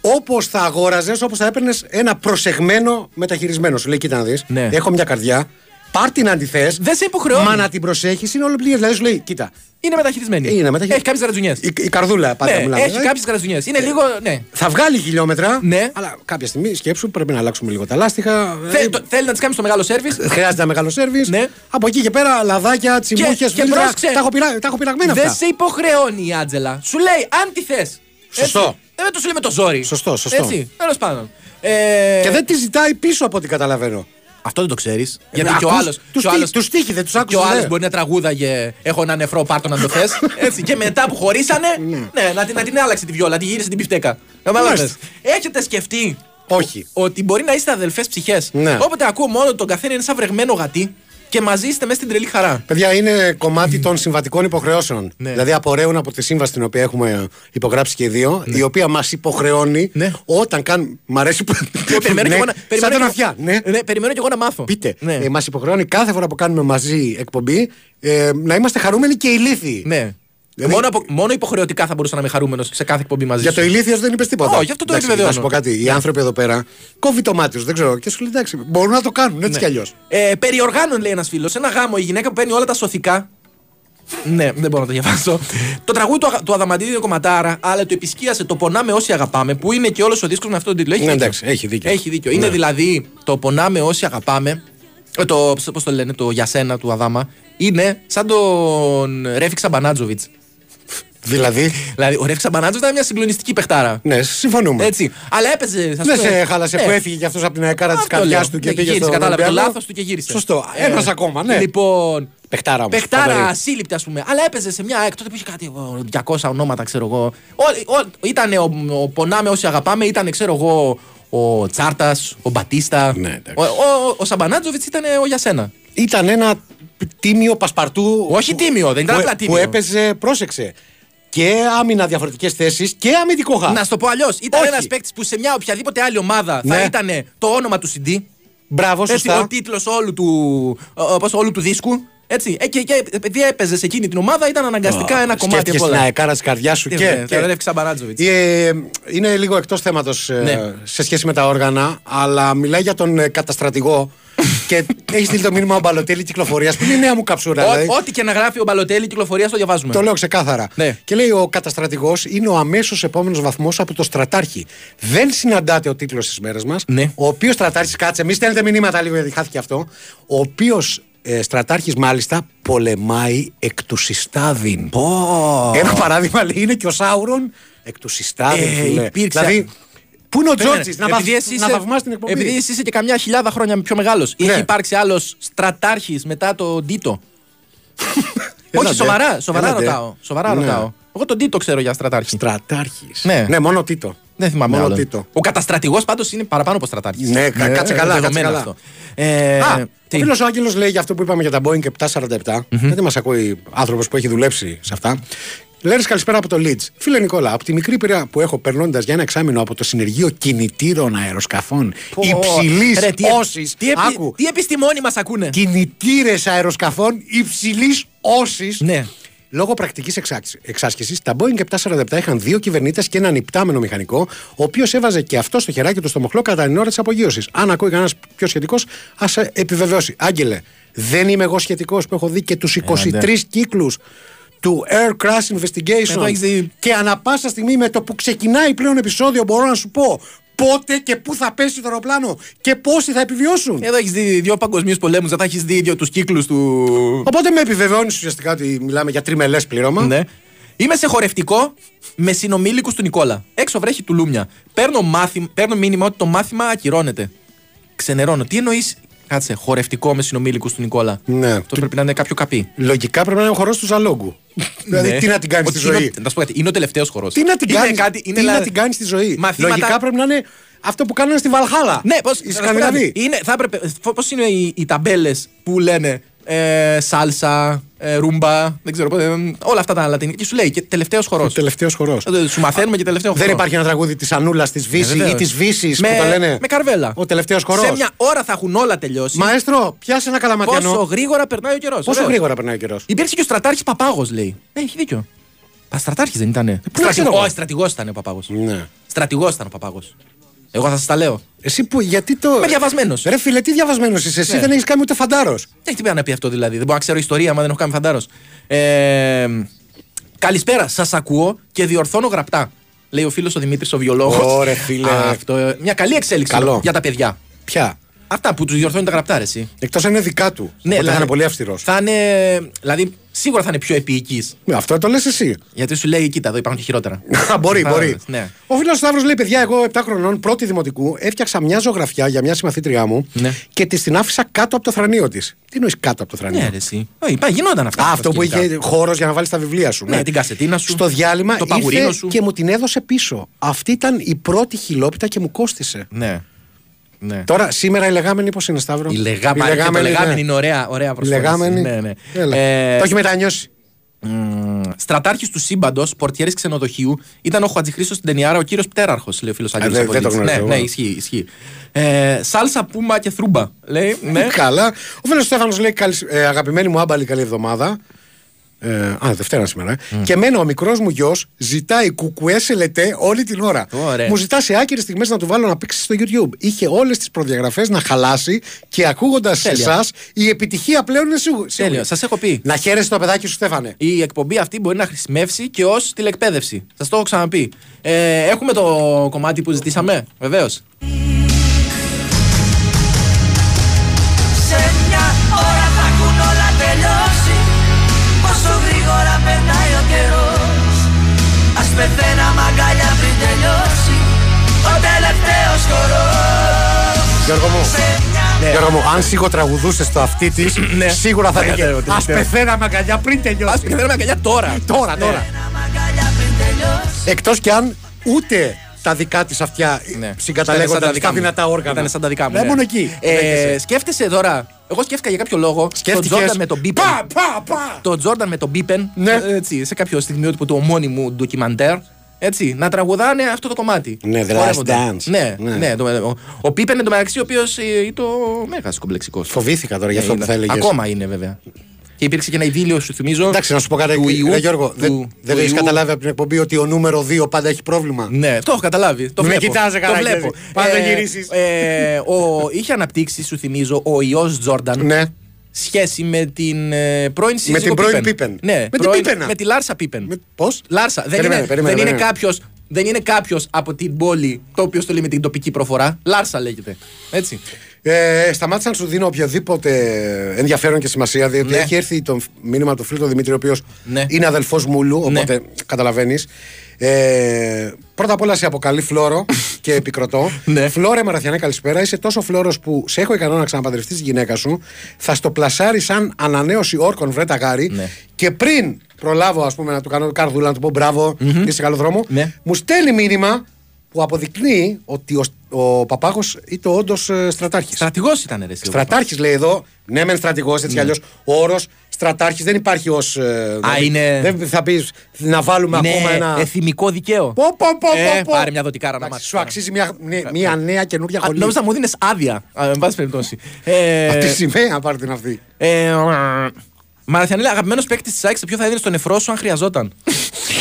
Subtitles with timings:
[0.00, 3.76] όπως θα αγόραζες, όπως θα έπαιρνες ένα προσεγμένο μεταχειρισμένο.
[3.76, 4.44] Σου λέει: Κοίτα να δεις.
[4.46, 4.68] Ναι.
[4.72, 5.44] Έχω μια καρδιά.
[5.98, 6.74] Πάρ την αντιθέ.
[6.80, 7.44] Δεν σε υποχρεώνει.
[7.44, 8.76] Μα να την προσέχεις είναι όλο πλήρες.
[8.78, 9.50] Δηλαδή σου λέει: Κοίτα.
[9.80, 10.48] Είναι μεταχειρισμένη.
[10.48, 10.94] Είναι μεταχειρισμένη.
[10.94, 11.58] Έχει κάποιες γρατζουνιές.
[11.58, 12.76] Η, η καρδούλα πάντα Ναι, μιλάμε.
[12.80, 13.06] έχει δηλαδή.
[13.06, 13.66] κάποιες γρατζουνιές.
[13.66, 14.00] Είναι λίγο.
[14.22, 14.42] Ναι.
[14.52, 15.58] Θα βγάλει χιλιόμετρα.
[15.62, 15.90] Ναι.
[15.92, 18.58] Αλλά κάποια στιγμή σκέψου πρέπει να αλλάξουμε λίγο τα λάστιχα.
[18.70, 21.46] Θε- το- Θέλει να τη κάνεις το μεγάλο σερβις Χρειάζεται ένα μεγάλο σερβις Ναι.
[21.70, 23.80] Από εκεί και πέρα λαδάκια, τσιμούχε, και φίλτρα.
[23.80, 24.06] πρόσεξε.
[24.12, 24.58] Τα έχω, πειρα...
[24.58, 25.34] τα έχω πειραγμένα Δεν αυτά.
[25.36, 26.80] σε υποχρεώνει η Άντζελα.
[26.84, 28.00] Σου λέει αν τη θες.
[28.30, 28.76] Σωστό.
[28.94, 29.82] Δεν το σου λέει με το ζόρι.
[29.82, 30.42] Σωστό, σωστό.
[30.42, 31.30] Έτσι, τέλος πάντων.
[31.60, 31.70] Ε,
[32.22, 34.06] Και δεν τη ζητάει πίσω από ό,τι καταλαβαίνω.
[34.46, 35.18] Αυτό δεν το ξέρεις.
[35.32, 35.94] Γιατί Ε, και ο ακούς, άλλο.
[36.12, 37.66] τους τι- τους τύχη, δεν τους Και ο άκουσες, άλλος ναι.
[37.68, 40.12] μπορεί να τραγούδαγε Έχω ένα νεφρό, πάρτο να το θες.
[40.46, 40.62] Έτσι.
[40.62, 41.68] Και μετά που χωρίσανε,
[42.14, 44.18] ναι, να, την- να την άλλαξε τη βιόλα, να τη γύρισε την πιφτέκα.
[44.42, 44.78] Κατάλαβες.
[44.78, 44.98] Μάλιστα.
[45.22, 46.16] Έχετε σκεφτεί
[46.48, 46.86] Όχι.
[46.92, 48.78] ότι μπορεί να είστε αδελφές ψυχές; Ναι.
[48.80, 50.94] Όποτε ακούω μόνο ότι τον καθένα είναι σαν βρεγμένο γατί
[51.34, 52.62] και μαζί είστε μέσα στην τρελή χαρά.
[52.66, 55.12] Παιδιά, είναι κομμάτι των συμβατικών υποχρεώσεων.
[55.16, 55.30] Ναι.
[55.30, 59.12] Δηλαδή, απορρέουν από τη σύμβαση την οποία έχουμε υπογράψει και οι δύο, η οποία μας
[59.12, 60.12] υποχρεώνει Ναι.
[60.24, 60.98] όταν κάνουμε.
[61.06, 61.52] Μ' αρέσει που.
[62.02, 63.34] περιμένω κι Ναι, εγώ να- Σαν περιμένω τον κι εγώ- αυτιά.
[63.38, 63.58] Ναι.
[63.72, 64.64] Ναι, περιμένω κι εγώ να μάθω.
[64.64, 65.14] Πείτε, Ναι.
[65.14, 67.70] ε, μας υποχρεώνει κάθε φορά που κάνουμε μαζί εκπομπή
[68.00, 69.82] ε, να είμαστε χαρούμενοι και ηλίθιοι.
[69.86, 70.14] Ναι.
[70.54, 73.50] Δηλαδή- μόνο, απο- μόνο υποχρεωτικά θα μπορούσα να είμαι χαρούμενος σε κάθε εκπομπή μαζί Για
[73.50, 73.56] σου.
[73.56, 74.56] το ηλίθιος δεν είπες τίποτα.
[74.58, 75.28] Όχι, αυτό το Εντάξει, επιβεβαιώνω.
[75.28, 75.82] Να σου πω κάτι.
[75.84, 76.64] Οι άνθρωποι εδώ πέρα
[76.98, 77.98] κόβει το μάτι τους, δεν ξέρω.
[77.98, 79.94] Και σου λέει εντάξει, μπορούν να το κάνουν έτσι κι αλλιώς.
[80.08, 81.50] Ε, περιοργάνων, λέει ένας φίλος.
[81.50, 83.28] Σε ένα γάμο η γυναίκα που παίρνει όλα τα σωθικά.
[84.24, 85.40] ναι, δεν μπορώ να το διαβάσω.
[85.84, 89.54] το τραγούδι του, Αγα- του Αδαμαντίδη είναι κομματάρα, αλλά το επισκίασε το Πονάμε όσοι αγαπάμε,
[89.54, 90.94] που είναι και όλος ο δίσκος με αυτόν τον τίτλο.
[90.94, 91.24] Έχει Ναι, δίκιο.
[91.26, 91.90] εντάξει, έχει δίκιο.
[91.90, 92.30] Έχει δίκιο.
[92.30, 92.36] Ναι.
[92.36, 94.62] Είναι δηλαδή το Πονάμε όσοι αγαπάμε.
[95.16, 97.28] ε, Το, πώς το λένε, το για σένα του Αδάμα.
[97.56, 100.20] Είναι σαν τον Ρέφικ Σαμπανάτζοβιτς.
[101.24, 104.00] Δηλαδή, Δηλαδή, ο Ρέφικ Σαμπανάτζοβιτς ήταν μια συγκλονιστική παιχτάρα.
[104.02, 104.84] ναι, συμφωνούμε.
[104.84, 105.12] Έτσι.
[105.30, 105.88] Αλλά έπαιζε.
[106.00, 108.16] ας Δεν πούμε- σε χάλασε Ε, που έφυγε κι αυτός από την ΑΕΚάρα της αυτό
[108.16, 108.50] καρδιάς λέω.
[108.50, 109.68] του και Ναι, πήγε γύρισε, στο Κατάλαβε το Ολυμπιακό.
[109.68, 110.30] λάθος του και γύρισε.
[110.32, 110.64] Σωστό.
[110.76, 111.58] Ε, Ένας ακόμα, ναι.
[111.58, 112.28] Λοιπόν.
[112.48, 113.48] Παιχτάρα όμως, Παιχτάρα, φοβερή.
[113.50, 114.24] ασύλληπτη, ας πούμε.
[114.26, 117.32] Αλλά έπαιζε σε μια ΑΕΚ τότε που είχε κάτι εγώ, 200 ονόματα, ξέρω εγώ.
[118.20, 118.70] Ήταν ο,
[119.02, 120.98] ο Πονάμε όσοι αγαπάμε, ήταν, ξέρω εγώ,
[121.30, 123.12] ο Τσάρτας, ο Μπατίστα.
[123.16, 123.54] Ναι, εντάξει.
[123.56, 125.70] ο ο, ο Σαμπανάτζοβιτς ήταν ο για σένα.
[125.94, 126.54] Ήταν ένα
[127.20, 128.26] τίμιο πασπαρτού.
[128.30, 129.54] Όχι τίμιο, δεν ήταν που, απλά τίμιο.
[129.54, 130.72] Που έπαιζε, πρόσεξε.
[131.34, 133.72] Και άμυνα διαφορετικές θέσεις και αμυντικό χα.
[133.72, 134.38] Να σου το πω αλλιώς.
[134.40, 134.68] Ήταν Όχι.
[134.68, 136.82] ένας παίκτης που σε μια οποιαδήποτε άλλη ομάδα θα Ναι.
[136.82, 138.16] ήταν το όνομα του CD.
[138.68, 139.40] Μπράβο, Έτσι, σωστά.
[139.40, 140.24] ο τίτλος όλου, του,
[140.94, 142.00] ο- όπως όλου του δίσκου.
[142.26, 142.56] Έτσι.
[142.60, 145.84] Ε, και, και επειδή έπαιζες σε εκείνη την ομάδα, ήταν αναγκαστικά ένα κομμάτι Σκέφτηκες από
[145.84, 146.04] την όλα.
[146.04, 147.04] αεκάρα της καρδιάς σου Τι και.
[147.04, 148.20] βέβαια, και- Θεωρώ Ρεύκη Σαμπαράτζοβιτ.
[148.20, 148.72] Ε,
[149.10, 150.74] είναι λίγο εκτός θέματος Ναι.
[150.84, 154.10] σε σχέση με τα όργανα, αλλά μιλάει για τον ε, καταστρατηγό
[154.66, 157.62] και έχεις στείλει το μήνυμα ο Μπαλοτέλη κυκλοφορίας που είναι η νέα μου καψούρα.
[157.62, 157.86] δηλαδή.
[157.98, 159.92] Ό,τι και να γράφει ο Μπαλοτέλη κυκλοφορίας το διαβάζουμε.
[159.92, 160.68] Το λέω ξεκάθαρα.
[160.74, 160.98] Ναι.
[161.04, 164.66] Και λέει ο καταστρατηγός είναι ο αμέσως επόμενος βαθμός από το στρατάρχη.
[165.00, 166.84] Δεν συναντάται ο τίτλος της μέρας μας.
[166.86, 167.10] Ναι.
[167.14, 169.86] Ο οποίος στρατάρχης, κάτσε, μη στέλνετε μηνύματα λίγο γιατί χάθηκε αυτό.
[170.26, 174.90] Ο οποίος ε, στρατάρχης μάλιστα πολεμάει εκ του συστάδιν.
[175.74, 178.62] Ένα παράδειγμα λέει είναι και ο Σάουρον εκ του συστάδιν.
[178.62, 179.04] Ε, φίλε.
[179.04, 179.66] υπήρξε- Δηλαδή,
[180.34, 180.80] πού είναι ο Περίμενε.
[180.82, 182.32] Τζόρτζης να, βαφ, Επειδή εσύ να είσαι- θαυμάσει την εκπομπή.
[182.32, 184.34] Επειδή εσύ είσαι και καμιά χιλιάδα χρόνια πιο μεγάλος.
[184.38, 184.50] Ναι.
[184.52, 187.20] Έχει υπάρξει άλλος στρατάρχης μετά τον Τίτο.
[188.70, 188.88] Έλατε.
[188.88, 189.84] Όχι, σοβαρά, σοβαρά Έλατε.
[189.84, 190.14] ρωτάω.
[190.20, 190.60] Σοβαρά Ναι.
[190.60, 190.92] ρωτάω.
[191.16, 192.30] Εγώ τον Τίτο ξέρω για στρατάρχη.
[192.30, 193.24] Στρατάρχης.
[193.24, 193.46] Ναι.
[193.48, 194.16] ναι, μόνο Τίτο.
[194.36, 194.94] Δεν θυμάμαι Μόνο άλλο.
[194.94, 195.26] Τίτο.
[195.32, 197.28] Ο καταστρατηγός πάντως είναι παραπάνω από στρατάρχης.
[197.30, 198.74] Ναι, κα- κάτσε καλά, κάτσε καλά.
[199.14, 201.78] Ε, Α, ο τι; φίλος ο Άγγελος λέει για αυτό που είπαμε για τα Boeing
[202.06, 202.66] 747.
[202.68, 205.18] Δεν μας ακούει άνθρωπος που έχει δουλέψει σε αυτά.
[205.86, 206.86] Λέρε καλησπέρα από το Leeds.
[206.96, 210.28] Φίλε Νικόλα, από τη μικρή πείρα που έχω περνώντας για ένα εξάμεινο από το συνεργείο
[210.30, 213.68] κινητήρων αεροσκαφών Πω, υψηλής ρε, τι- όση.
[213.78, 214.34] Τι, επι- Άκου.
[214.36, 218.76] τι επιστημόνοι μας ακούνε; Κινητήρες αεροσκαφών υψηλής όση.
[218.78, 219.06] Ναι.
[219.50, 220.16] Λόγω πρακτικής
[220.62, 225.38] εξάσκησης, τα Boeing 747 είχαν δύο κυβερνήτες και έναν υπτάμενο μηχανικό, ο οποίος έβαζε και
[225.38, 227.48] αυτό στο χεράκι του στο μοχλό κατά την ώρα της απογείωσης.
[227.52, 230.14] Αν ακούει κανένας πιο σχετικός, ας επιβεβαιώσει.
[230.18, 230.60] Άγγελε,
[230.94, 233.98] δεν είμαι εγώ σχετικός που έχω δει και τους 23 κύκλους
[234.64, 236.26] του Air Crash Εδώ Investigation.
[236.26, 239.90] έχεις δει- Και ανα πάσα στιγμή με το που ξεκινάει πλέον επεισόδιο, μπορώ να σου
[239.90, 240.20] πω
[240.54, 243.82] πότε και πού θα πέσει το αεροπλάνο και πόσοι θα επιβιώσουν.
[243.82, 246.84] Εδώ έχεις δει δύο παγκοσμίους πολέμους, δεν θα έχεις δει δύο τους κύκλους του.
[247.26, 250.02] Οπότε με επιβεβαιώνεις ουσιαστικά ότι μιλάμε για τριμελές πλήρωμα.
[250.02, 250.20] Ναι.
[250.76, 251.74] Είμαι σε χορευτικό
[252.16, 253.44] με συνομήλικους του Νικόλα.
[253.54, 254.48] Έξω βρέχει τουλούμια.
[254.74, 257.30] Παίρνω, μάθημα, παίρνω μήνυμα ότι το μάθημα ακυρώνεται.
[257.96, 258.44] Ξενερώνω.
[258.44, 258.96] Τι εννοείς,
[259.34, 261.20] κάτσε, χορευτικό με συνομήλικου του Νικόλα.
[261.24, 261.52] Ναι.
[261.52, 262.68] Αυτό πρέπει να είναι κάποιο καπί.
[262.76, 264.36] Λογικά πρέπει να είναι ο χορός του Ζαλόγκου.
[264.84, 265.18] δηλαδή, Ναι.
[265.18, 266.12] τι να την κάνεις στη Ότι είναι ο- ζωή.
[266.22, 267.34] Να σου πω κάτι, είναι ο τελευταίος χορός.
[267.34, 270.16] Τι να την κάνεις; είναι τι λα- να την κάνεις στη ζωή; Μαθήματα- Λογικά πρέπει
[270.16, 270.42] να είναι
[270.80, 272.00] αυτό που κάνανε στη Βαλχάλα.
[272.04, 272.30] Ναι, πώ.
[272.42, 273.12] Οι Σκανδιναβοί.
[273.14, 273.80] Είναι, θα έπρεπε,
[274.14, 279.24] πώς είναι οι, οι ταμπέλες που λένε ε, σάλσα, ε, ρούμπα, δεν ξέρω πότε.
[279.24, 279.28] ε,
[279.64, 280.36] όλα αυτά τα λατινικά.
[280.38, 281.50] Και σου λέει και τελευταίος χορός.
[281.52, 282.26] Ο τελευταίος χορός.
[282.48, 283.44] Σου μαθαίνουμε και τελευταίο χορό.
[283.44, 285.30] Δεν υπάρχει ένα τραγούδι της Ανούλας, της Βύση Ε, βεβαίως.
[285.32, 287.12] ή της Βύσης με, που το λένε; Με καρβέλα.
[287.14, 287.84] Ο τελευταίος χορός.
[287.84, 289.38] Σε μια ώρα θα έχουν όλα τελειώσει.
[289.38, 291.02] Μαέστρο, πιάσε ένα Πόσο καλαματιανό.
[291.02, 292.04] γρήγορα περνάει ο καιρός.
[292.04, 293.04] Πόσο γρήγορα περνάει ο καιρός.
[293.06, 294.56] Υπήρξε και ο στρατάρχης Παπάγος, λέει.
[294.72, 295.24] Ε, έχει δίκιο.
[295.88, 296.80] Πα στρατάρχης δεν ήταν.
[296.92, 297.40] πού να ξέρω εγώ.
[297.40, 298.48] Όχι, στρατηγός ήταν ο Παπάγος.
[298.48, 298.86] Ναι.
[299.06, 300.14] Στρατηγός ήταν ο Παπάγος.
[300.76, 301.40] Εγώ θα σας τα λέω.
[301.60, 302.54] Εσύ που, γιατί το.
[302.56, 303.22] Είμαι διαβασμένος.
[303.22, 304.60] Ρε φίλε, τι διαβασμένος είσαι; Εσύ Ναι.
[304.60, 305.66] δεν έχεις κάνει ούτε φαντάρος.
[305.82, 306.70] Τι πρέπει να πει αυτό δηλαδή.
[306.76, 308.28] Δεν μπορώ να ξέρω ιστορία, μα δεν έχω κάνει φαντάρος.
[308.66, 309.48] Ε,
[310.38, 312.70] καλησπέρα, σας ακούω και διορθώνω γραπτά.
[313.10, 314.52] Λέει ο φίλος ο Δημήτρης, ο βιολόγος.
[314.52, 315.08] Ωρε, φίλε.
[315.10, 316.80] Αυτό, ε, μια καλή εξέλιξη Καλό.
[316.82, 317.38] για τα παιδιά.
[317.64, 317.98] Πια.
[318.34, 319.68] Αυτά που τους διορθώνει τα γραπτά, ρε, εσύ.
[319.78, 320.72] Εκτός αν είναι δικά του.
[320.82, 321.82] Ναι, θα είναι πολύ αυστηρός.
[321.82, 322.70] Θα είναι.
[322.80, 324.54] Δηλαδή, σίγουρα θα είναι πιο επίοικης.
[324.72, 325.54] Αυτό το λες εσύ.
[325.74, 327.22] Γιατί σου λέει, κοίτα, εδώ υπάρχουν και χειρότερα.
[327.52, 328.16] Α, μπορεί, Θα- μπορεί.
[328.26, 328.50] Ναι.
[328.66, 332.54] Ο φίλος Σταύρος λέει: Παιδιά, εγώ 7 χρονών, πρώτη δημοτικού, έφτιαξα μια ζωγραφιά για μια
[332.54, 333.52] συμμαθήτριά μου Ναι.
[333.72, 335.56] και της την άφησα κάτω από το θρανίο της.
[335.70, 336.60] Τι εννοείς κάτω από το θρανίο.
[336.60, 337.08] Ναι, ρε, εσύ.
[337.18, 338.04] Όχι, πάει, γινόταν αυτά.
[338.04, 338.64] Α, αυτό που σκηνικά.
[338.64, 340.04] είχε χώρος για να βάλει τα βιβλία σου.
[340.06, 340.90] Ναι, την κασετίνα σου.
[340.92, 342.28] Στο διάλειμμα Το παγουρίνο ήρθε σου.
[342.28, 343.48] και μου την έδωσε πίσω.
[343.58, 346.06] Αυτή ήταν η πρώτη χιλόπιτα και μου κόστησε.
[346.10, 346.40] Ναι.
[347.26, 347.42] Ναι.
[347.46, 350.40] Τώρα, σήμερα η λεγάμενη πώς είναι, Σταύρο; Η λεγάμενη, η λεγάμενη, ναι.
[350.40, 351.40] είναι ωραία, ωραία Η προσφορά.
[351.40, 351.80] λεγάμενη.
[351.80, 352.12] Ναι, ναι.
[352.34, 352.56] Έλα.
[352.56, 353.68] Ε, Το έχει μετανιώσει.
[354.96, 359.54] Στρατάρχης του σύμπαντος, πορτιέρης ξενοδοχείου, ήταν ο Χατζηχρήστος στην Τενιάρα, ο κύριος Πτέραρχος, λέει ο
[359.54, 359.96] φίλος Άγγελος.
[359.96, 360.66] δεν- δεν το γνωρίζω Ναι, εγώ.
[360.68, 361.14] ναι, ισχύει.
[361.16, 361.44] ισχύει.
[361.92, 363.66] Ε, σάλσα, πούμα και θρούμπα.
[363.86, 364.42] Λέει, ναι.
[364.42, 364.92] Καλά.
[365.22, 367.98] Ο φίλος Στέφανος λέει: καλη- ε, Αγαπημένη μου άμπαλη, καλή εβδομάδα.
[368.84, 369.92] Ε, α, Δευτέρα σήμερα.
[369.92, 369.96] ε.
[370.24, 373.86] Και εμένα ο μικρός μου γιος ζητάει κουκουέ σε λετέ όλη την ώρα.
[373.92, 374.28] Ωραία.
[374.28, 376.48] Μου ζητά σε άκυρες στιγμές να του βάλω να παίξει στο YouTube.
[376.58, 379.90] Είχε όλες τις προδιαγραφές να χαλάσει και ακούγοντας Τέλεια.
[379.92, 381.88] εσάς η επιτυχία πλέον είναι σίγου- σίγουρη.
[381.92, 382.04] Τέλειο.
[382.08, 382.60] Σας έχω πει.
[382.64, 383.94] Να χαίρεσαι το παιδάκι σου, Στέφανε.
[383.96, 386.86] Η εκπομπή αυτή μπορεί να χρησιμεύσει και ως τηλεκπαίδευση.
[386.98, 387.72] Σας το έχω ξαναπεί.
[388.02, 388.82] Ε, έχουμε το
[389.30, 390.82] κομμάτι που ζητήσαμε, βεβαίως.
[401.96, 404.16] Ας πεθαίναμε αγκαλιά πριν τελειώσει
[404.92, 407.84] Ο τελευταίος χορός Γιώργο μου.
[407.84, 408.06] Σε
[408.60, 411.08] μια Γιώργο μου, αν σιγοτραγουδούσες το αυτή της, Ναι.
[411.08, 411.82] σίγουρα θα Θα έλεγε.
[411.82, 412.38] ήταν ο Α τελευταίος.
[412.38, 413.78] πεθαίναμε αγκαλιά πριν Α τελειώσει.
[413.78, 414.76] πεθαίνουμε αγκαλιά τώρα.
[414.86, 415.46] Τώρα, τώρα.
[415.86, 420.34] αγκαλιά πριν τελειώσει Εκτός κι αν ούτε τα δικά της αυτιά Ναι.
[420.36, 421.34] συγκαταλέγονταν Ήταν σαν στα μου.
[421.34, 421.92] δυνατά όργανα.
[421.98, 422.54] Ήταν σαν τα δικά μου.
[422.54, 422.66] Ναι, ναι.
[422.68, 423.16] μόνο εκεί.
[423.20, 423.78] Ε, Δέχεσαι.
[423.78, 424.66] σκέφτεσαι τώρα.
[424.94, 425.80] Εγώ σκέφτηκα για κάποιο λόγο.
[425.80, 427.04] Τον Σκέφτηκες, Τζόρνταν με τον Μπίπεν.
[427.04, 427.98] Πα, πα, πα.
[428.02, 429.10] Τον Τζόρνταν με τον Μπίπεν.
[429.14, 429.30] Ναι.
[429.32, 431.96] ε, Έτσι, σε κάποιο στιγμιότυπο του ομώνυμου ντοκιμαντέρ.
[432.38, 434.18] Έτσι, να τραγουδάνε αυτό το κομμάτι.
[434.24, 434.94] Ναι, The Last Χορεύονται.
[435.10, 435.24] Dance.
[435.24, 435.76] Ναι, Ναι.
[435.76, 435.96] ναι.
[435.96, 438.24] το, ο, ο Πίπεν εντωμεταξύ, ο οποίος είναι το
[438.68, 439.48] μέγας κομπλεξικός.
[439.48, 440.76] Φοβήθηκα τώρα για αυτό που θα έλεγες.
[440.76, 441.58] Ακόμα είναι βέβαια.
[442.16, 443.48] Και υπήρξε και ένα ειδήλιο, σου θυμίζω.
[443.48, 444.14] Εντάξει, να σου πω κάτι.
[444.14, 445.76] του ιού, Ρε Γιώργο, του- δεν, του δεν έχεις ιού.
[445.76, 449.30] καταλάβει από την εκπομπή ότι ο νούμερο 2 πάντα έχει πρόβλημα; Ναι, το έχω καταλάβει.
[449.30, 449.66] Το Με βλέπω.
[449.66, 450.36] κοιτάζε το καλά, βλέπω.
[450.38, 450.54] Γιώργο.
[450.72, 451.48] Πάντα γυρίσεις.
[451.50, 455.22] ε, ο, είχε αναπτύξει, σου θυμίζω, ο ιός Τζόρνταν Ναι.
[455.70, 458.34] σχέση με την ε, πρώην σύζυγο την πρώην Πίπεν.
[458.34, 458.58] Πίπεν.
[458.62, 459.46] Ναι, Με την πρώην- Πίπενα.
[459.46, 460.24] Με τη Λάρσα Πίπεν.
[460.28, 460.36] Με...
[460.54, 461.22] Πώς; Λάρσα.
[461.22, 462.32] Δεν Περίμενε, είναι, περίμενε, δεν είναι περίμενε.
[462.32, 466.18] κάποιος δεν είναι κάποιος από την πόλη το οποίο το λέει με την τοπική προφορά.
[466.24, 466.96] Λάρσα λέγεται.
[467.30, 467.60] Έτσι.
[468.06, 469.90] Ε, σταμάτησα να σου δίνω οποιοδήποτε
[470.56, 471.76] ενδιαφέρον και σημασία, διότι Ναι.
[471.76, 474.24] έχει έρθει το μήνυμα του φίλου του Δημήτρη, ο οποίος Ναι.
[474.28, 476.46] είναι αδελφός Μούλου, οπότε καταλαβαίνεις.
[476.98, 479.44] Ε, πρώτα απ' όλα σε αποκαλεί φλόρο
[479.80, 480.50] και επικροτώ.
[480.64, 480.88] Ναι.
[480.88, 482.00] Φλόρε Μαραθιανέ, καλησπέρα.
[482.02, 484.80] Είσαι τόσο φλόρος που σε έχω ικανό να ξαναπαντρευτείς τη γυναίκα σου.
[485.16, 487.90] Θα στο πλασάρει σαν ανανέωση όρκων, βρε τα γάρι.
[487.94, 488.08] Ναι.
[488.34, 491.82] Και πριν προλάβω, ας πούμε, να του κάνω καρδούλα, να του πω μπράβο, είσαι σε
[491.82, 492.52] καλό δρόμο, Ναι.
[492.62, 493.64] μου στέλνει μήνυμα
[494.14, 497.16] που αποδεικνύει ότι ο, ο Παπάγο ήταν όντω
[497.50, 497.94] στρατάρχη.
[497.94, 498.72] Στρατηγό ήταν ρε.
[498.72, 499.84] εσύ, ο Στρατάρχη λέει εδώ.
[500.04, 501.14] Ναι, μεν στρατηγό, έτσι κι αλλιώ.
[501.44, 501.76] Ο όρο
[502.08, 503.18] στρατάρχη δεν υπάρχει ω.
[504.02, 505.06] είναι- Δεν θα πει
[505.38, 506.56] να βάλουμε Είναι ακόμα ένα.
[506.60, 507.52] εθιμικό δικαίο.
[507.52, 508.52] Πω, πω, πω, Ε, πω, πω.
[508.52, 509.48] πάρε μια δωτικάρα να Εντάξει, μάθεις.
[509.48, 511.58] Σου αξίζει μια, μια, μια νέα καινούργια Α, χολή.
[511.58, 512.62] Νόμιζα μου δίνει άδεια.
[512.72, 513.58] Α, Εν πάση περιπτώσει.
[513.84, 515.60] Ε, Από τη σημαία πάρε την αυτή.
[515.76, 516.12] ε,
[517.26, 520.12] Μαραθιανέλα, αγαπημένο παίκτη τη ΑΕΚ, σε ποιο θα έδινε στον εφρό σου αν χρειαζόταν.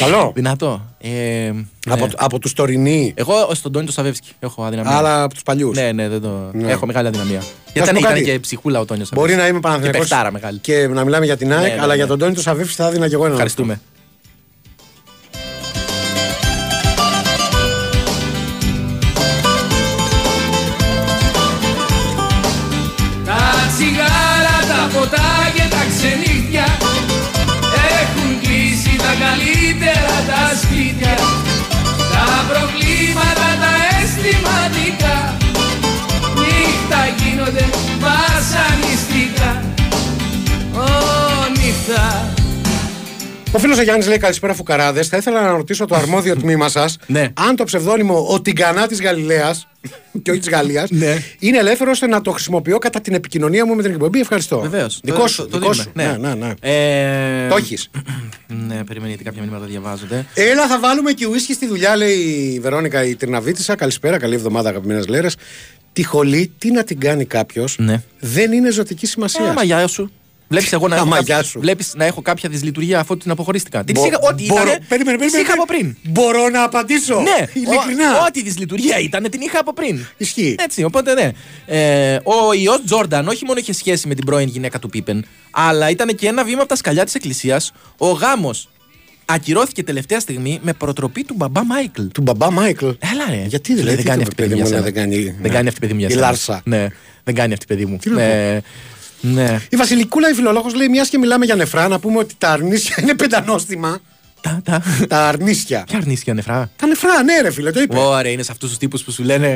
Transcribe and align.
Καλό. 0.03 0.31
Δυνατό. 0.35 0.81
Ε, 0.99 1.51
Από, 1.89 2.05
ναι. 2.05 2.11
από 2.17 2.39
τους 2.39 2.53
τωρινοί. 2.53 3.13
Εγώ 3.15 3.33
στον 3.51 3.71
Τόνι 3.71 3.85
το 3.85 3.91
Σαβεύσκι 3.91 4.29
έχω 4.39 4.63
αδυναμία. 4.63 4.97
Αλλά 4.97 5.23
από 5.23 5.33
τους 5.33 5.43
παλιούς. 5.43 5.77
Ναι, 5.77 5.91
ναι, 5.91 6.09
δεν 6.09 6.21
το... 6.21 6.49
Ναι. 6.53 6.71
έχω 6.71 6.85
μεγάλη 6.85 7.07
αδυναμία. 7.07 7.41
σου 7.41 7.47
Γιατί 7.73 7.79
πω 7.79 7.83
ήταν, 7.83 7.95
ήταν 7.95 8.11
κάτι. 8.11 8.23
και 8.23 8.39
ψυχούλα 8.39 8.79
ο 8.79 8.85
Τόνιος 8.85 9.09
Μπορεί 9.13 9.35
να 9.35 9.43
είμαι 9.47 9.53
Και 9.53 9.59
Παναθηναϊκός 9.59 9.99
παιχτάρα 9.99 10.31
μεγάλη. 10.31 10.57
και 10.57 10.87
να 10.87 11.03
μιλάμε 11.03 11.25
για 11.25 11.37
την 11.37 11.53
ΑΕΚ, 11.53 11.75
ναι, 11.75 11.77
αλλά 11.81 11.87
ναι. 11.87 11.95
για 11.95 12.07
τον 12.07 12.19
Τόνι 12.19 12.33
του 12.33 12.41
Σαββίφη 12.41 12.73
θα 12.73 12.87
έδινα 12.87 13.07
και 13.07 13.13
εγώ 13.13 13.23
ένα. 13.23 13.33
Ευχαριστούμε. 13.33 13.81
Φίλος 43.59 43.77
ο 43.77 43.81
Γιάννης 43.81 44.07
λέει 44.07 44.17
καλησπέρα 44.17 44.53
φουκαράδες. 44.53 45.07
Θα 45.07 45.17
ήθελα 45.17 45.41
να 45.41 45.51
ρωτήσω 45.51 45.85
το 45.85 45.95
αρμόδιο 45.95 46.35
τμήμα 46.37 46.69
σας 46.69 46.97
Ναι. 47.07 47.29
αν 47.33 47.55
το 47.55 47.63
ψευδόνυμο 47.63 48.25
Ο 48.29 48.41
Τιγκανά 48.41 48.87
της 48.87 49.01
Γαλιλαίας 49.01 49.67
και 50.21 50.31
όχι 50.31 50.39
της 50.39 50.49
Γαλλίας 50.49 50.89
Ναι. 50.89 51.17
είναι 51.39 51.57
ελεύθερο 51.57 51.91
ώστε 51.91 52.07
να 52.07 52.21
το 52.21 52.31
χρησιμοποιώ 52.31 52.77
κατά 52.77 53.01
την 53.01 53.13
επικοινωνία 53.13 53.65
μου 53.65 53.75
με 53.75 53.81
την 53.81 53.91
εκπομπή. 53.91 54.19
Ευχαριστώ. 54.19 54.59
Βεβαίως. 54.59 54.99
Δικό 55.03 55.27
σου. 55.27 55.47
δικό 55.51 55.73
σου. 55.73 55.91
Ναι, 55.93 56.17
ναι, 56.19 56.33
ναι. 56.33 56.53
Ε, 56.59 57.47
Το 57.47 57.55
έχεις. 57.55 57.89
Ναι, 58.67 58.83
περιμένετε 58.83 59.23
κάποια 59.23 59.41
μηνύματα 59.41 59.65
διαβάζονται. 59.65 60.25
Έλα, 60.33 60.67
θα 60.67 60.79
βάλουμε 60.79 61.11
και 61.11 61.25
ουίσκι 61.27 61.53
στη 61.53 61.67
δουλειά, 61.67 61.95
λέει 61.95 62.17
η 62.53 62.59
Βερόνικα 62.59 63.03
η 63.03 63.15
Τριναβίτησα. 63.15 63.75
Καλησπέρα, 63.75 64.17
καλή 64.17 64.35
εβδομάδα, 64.35 64.69
αγαπημένες 64.69 65.07
λέρες. 65.07 65.35
Τη 65.93 66.03
χολή, 66.03 66.51
τι 66.57 66.71
να 66.71 66.83
την 66.83 66.99
κάνει 66.99 67.25
κάποιος, 67.25 67.75
Ναι. 67.79 68.01
δεν 68.19 68.51
είναι 68.51 68.71
ζωτική 68.71 69.05
σημασία. 69.05 69.49
Άμα 69.49 69.63
γεια 69.63 69.87
σου. 69.87 70.11
Βλέπεις 70.53 70.73
εγώ 70.73 70.87
να 70.87 70.95
Τα 70.95 71.01
έχω, 71.01 71.09
μαγιά 71.09 71.35
κάποια, 71.35 71.49
σου. 71.49 71.59
βλέπεις 71.59 71.93
να 71.95 72.05
έχω 72.05 72.21
κάποια 72.21 72.49
δυσλειτουργία 72.49 72.99
αφού 72.99 73.17
την 73.17 73.31
αποχωρίστηκα. 73.31 73.83
Την 73.83 73.93
Μπο- 73.95 74.01
ξύχα, 74.01 74.19
ό,τι 74.31 74.45
μπορώ- 74.45 74.63
ήταν. 74.63 74.79
Περίμενε, 74.87 75.17
περίμενε. 75.17 75.43
είχα 75.43 75.53
από 75.53 75.65
πριν. 75.65 75.95
Μπορώ 76.03 76.49
να 76.49 76.63
απαντήσω. 76.63 77.15
Ναι, 77.21 77.45
ειλικρινά. 77.53 78.19
ό- 78.21 78.25
ό,τι 78.27 78.41
δυσλειτουργία 78.43 78.99
ήταν, 78.99 79.29
την 79.29 79.41
είχα 79.41 79.59
από 79.59 79.73
πριν. 79.73 80.05
Ισχύει. 80.17 80.55
Έτσι, 80.59 80.83
οπότε 80.83 81.13
ναι. 81.13 81.31
Ε, 81.65 82.15
ο 82.23 82.53
ιός 82.53 82.81
Τζόρνταν 82.85 83.27
όχι 83.27 83.45
μόνο 83.45 83.59
είχε 83.59 83.73
σχέση 83.73 84.07
με 84.07 84.15
την 84.15 84.25
πρώην 84.25 84.47
γυναίκα 84.47 84.79
του 84.79 84.89
Πίπεν, 84.89 85.25
αλλά 85.51 85.89
ήταν 85.89 86.15
και 86.15 86.27
ένα 86.27 86.43
βήμα 86.43 86.59
από 86.59 86.69
τα 86.69 86.75
σκαλιά 86.75 87.03
της 87.05 87.15
Εκκλησίας. 87.15 87.71
Ο 87.97 88.07
γάμος 88.11 88.69
ακυρώθηκε 89.25 89.83
τελευταία 89.83 90.19
στιγμή 90.19 90.59
με 90.63 90.73
προτροπή 90.73 91.23
του 91.23 91.33
μπαμπά 91.37 91.65
Μάικλ. 91.65 92.01
Του 92.13 92.21
μπαμπά 92.21 92.51
Μάικλ. 92.51 92.85
Έλα 92.85 93.25
ρε. 93.29 93.45
Γιατί 93.47 93.73
δηλαδή, 93.73 93.89
δεν 93.95 93.97
τι 93.97 94.03
κάνει 94.09 94.23
το 94.23 94.27
αυτή 94.29 94.43
η 94.43 94.47
παιδί 94.47 94.49
παιδί 94.49 94.55
για 94.55 94.63
μου, 94.63 94.69
σένα. 94.69 94.81
δεν 94.81 94.93
κάνει- 94.93 95.23
Δεν 95.23 95.35
ναι. 95.41 95.49
κάνει 95.49 95.67
αυτή 95.67 95.77
η 95.77 95.81
παιδί 95.81 95.93
μου 95.93 95.99
για 95.99 96.07
Η 96.07 96.11
σένα. 96.11 96.25
Λάρσα. 96.25 96.61
Ναι, 96.65 96.87
δεν 97.23 97.35
κάνει 97.35 97.53
αυτή 97.53 97.65
η 97.65 97.67
παιδί 97.75 97.85
μου. 97.85 97.99
Τι 99.23 99.29
να 99.29 99.41
ναι. 99.41 99.49
ναι. 99.51 99.61
Η 99.69 99.75
Βασιλικούλα, 99.75 100.29
η 100.29 100.33
φιλολόγος, 100.33 100.73
λέει: 100.73 100.89
Μιας 100.89 101.09
και 101.09 101.17
μιλάμε 101.17 101.45
για 101.45 101.55
νεφρά, 101.55 101.87
να 101.87 101.99
πούμε 101.99 102.17
ότι 102.17 102.33
τα 102.37 102.49
αρνίσια 102.49 102.95
είναι 103.01 103.13
πεντανόστιμα. 103.13 103.99
Τα, 104.41 104.61
τα. 104.63 104.81
τα 105.07 105.27
αρνίσια. 105.27 105.83
Ποια 105.87 105.97
αρνίστηκε 105.97 106.33
νεφρά; 106.33 106.69
Τα 106.75 106.87
νεφρά, 106.87 107.23
ναι, 107.23 107.41
ρε 107.41 107.51
φίλε, 107.51 107.71
το 107.71 107.81
είπε. 107.81 107.97
Ωραία, 107.97 108.31
είναι 108.31 108.43
σε 108.43 108.51
αυτούς 108.51 108.69
τους 108.69 108.77
τύπους 108.77 109.03
που 109.03 109.11
σου 109.11 109.23
λένε. 109.23 109.47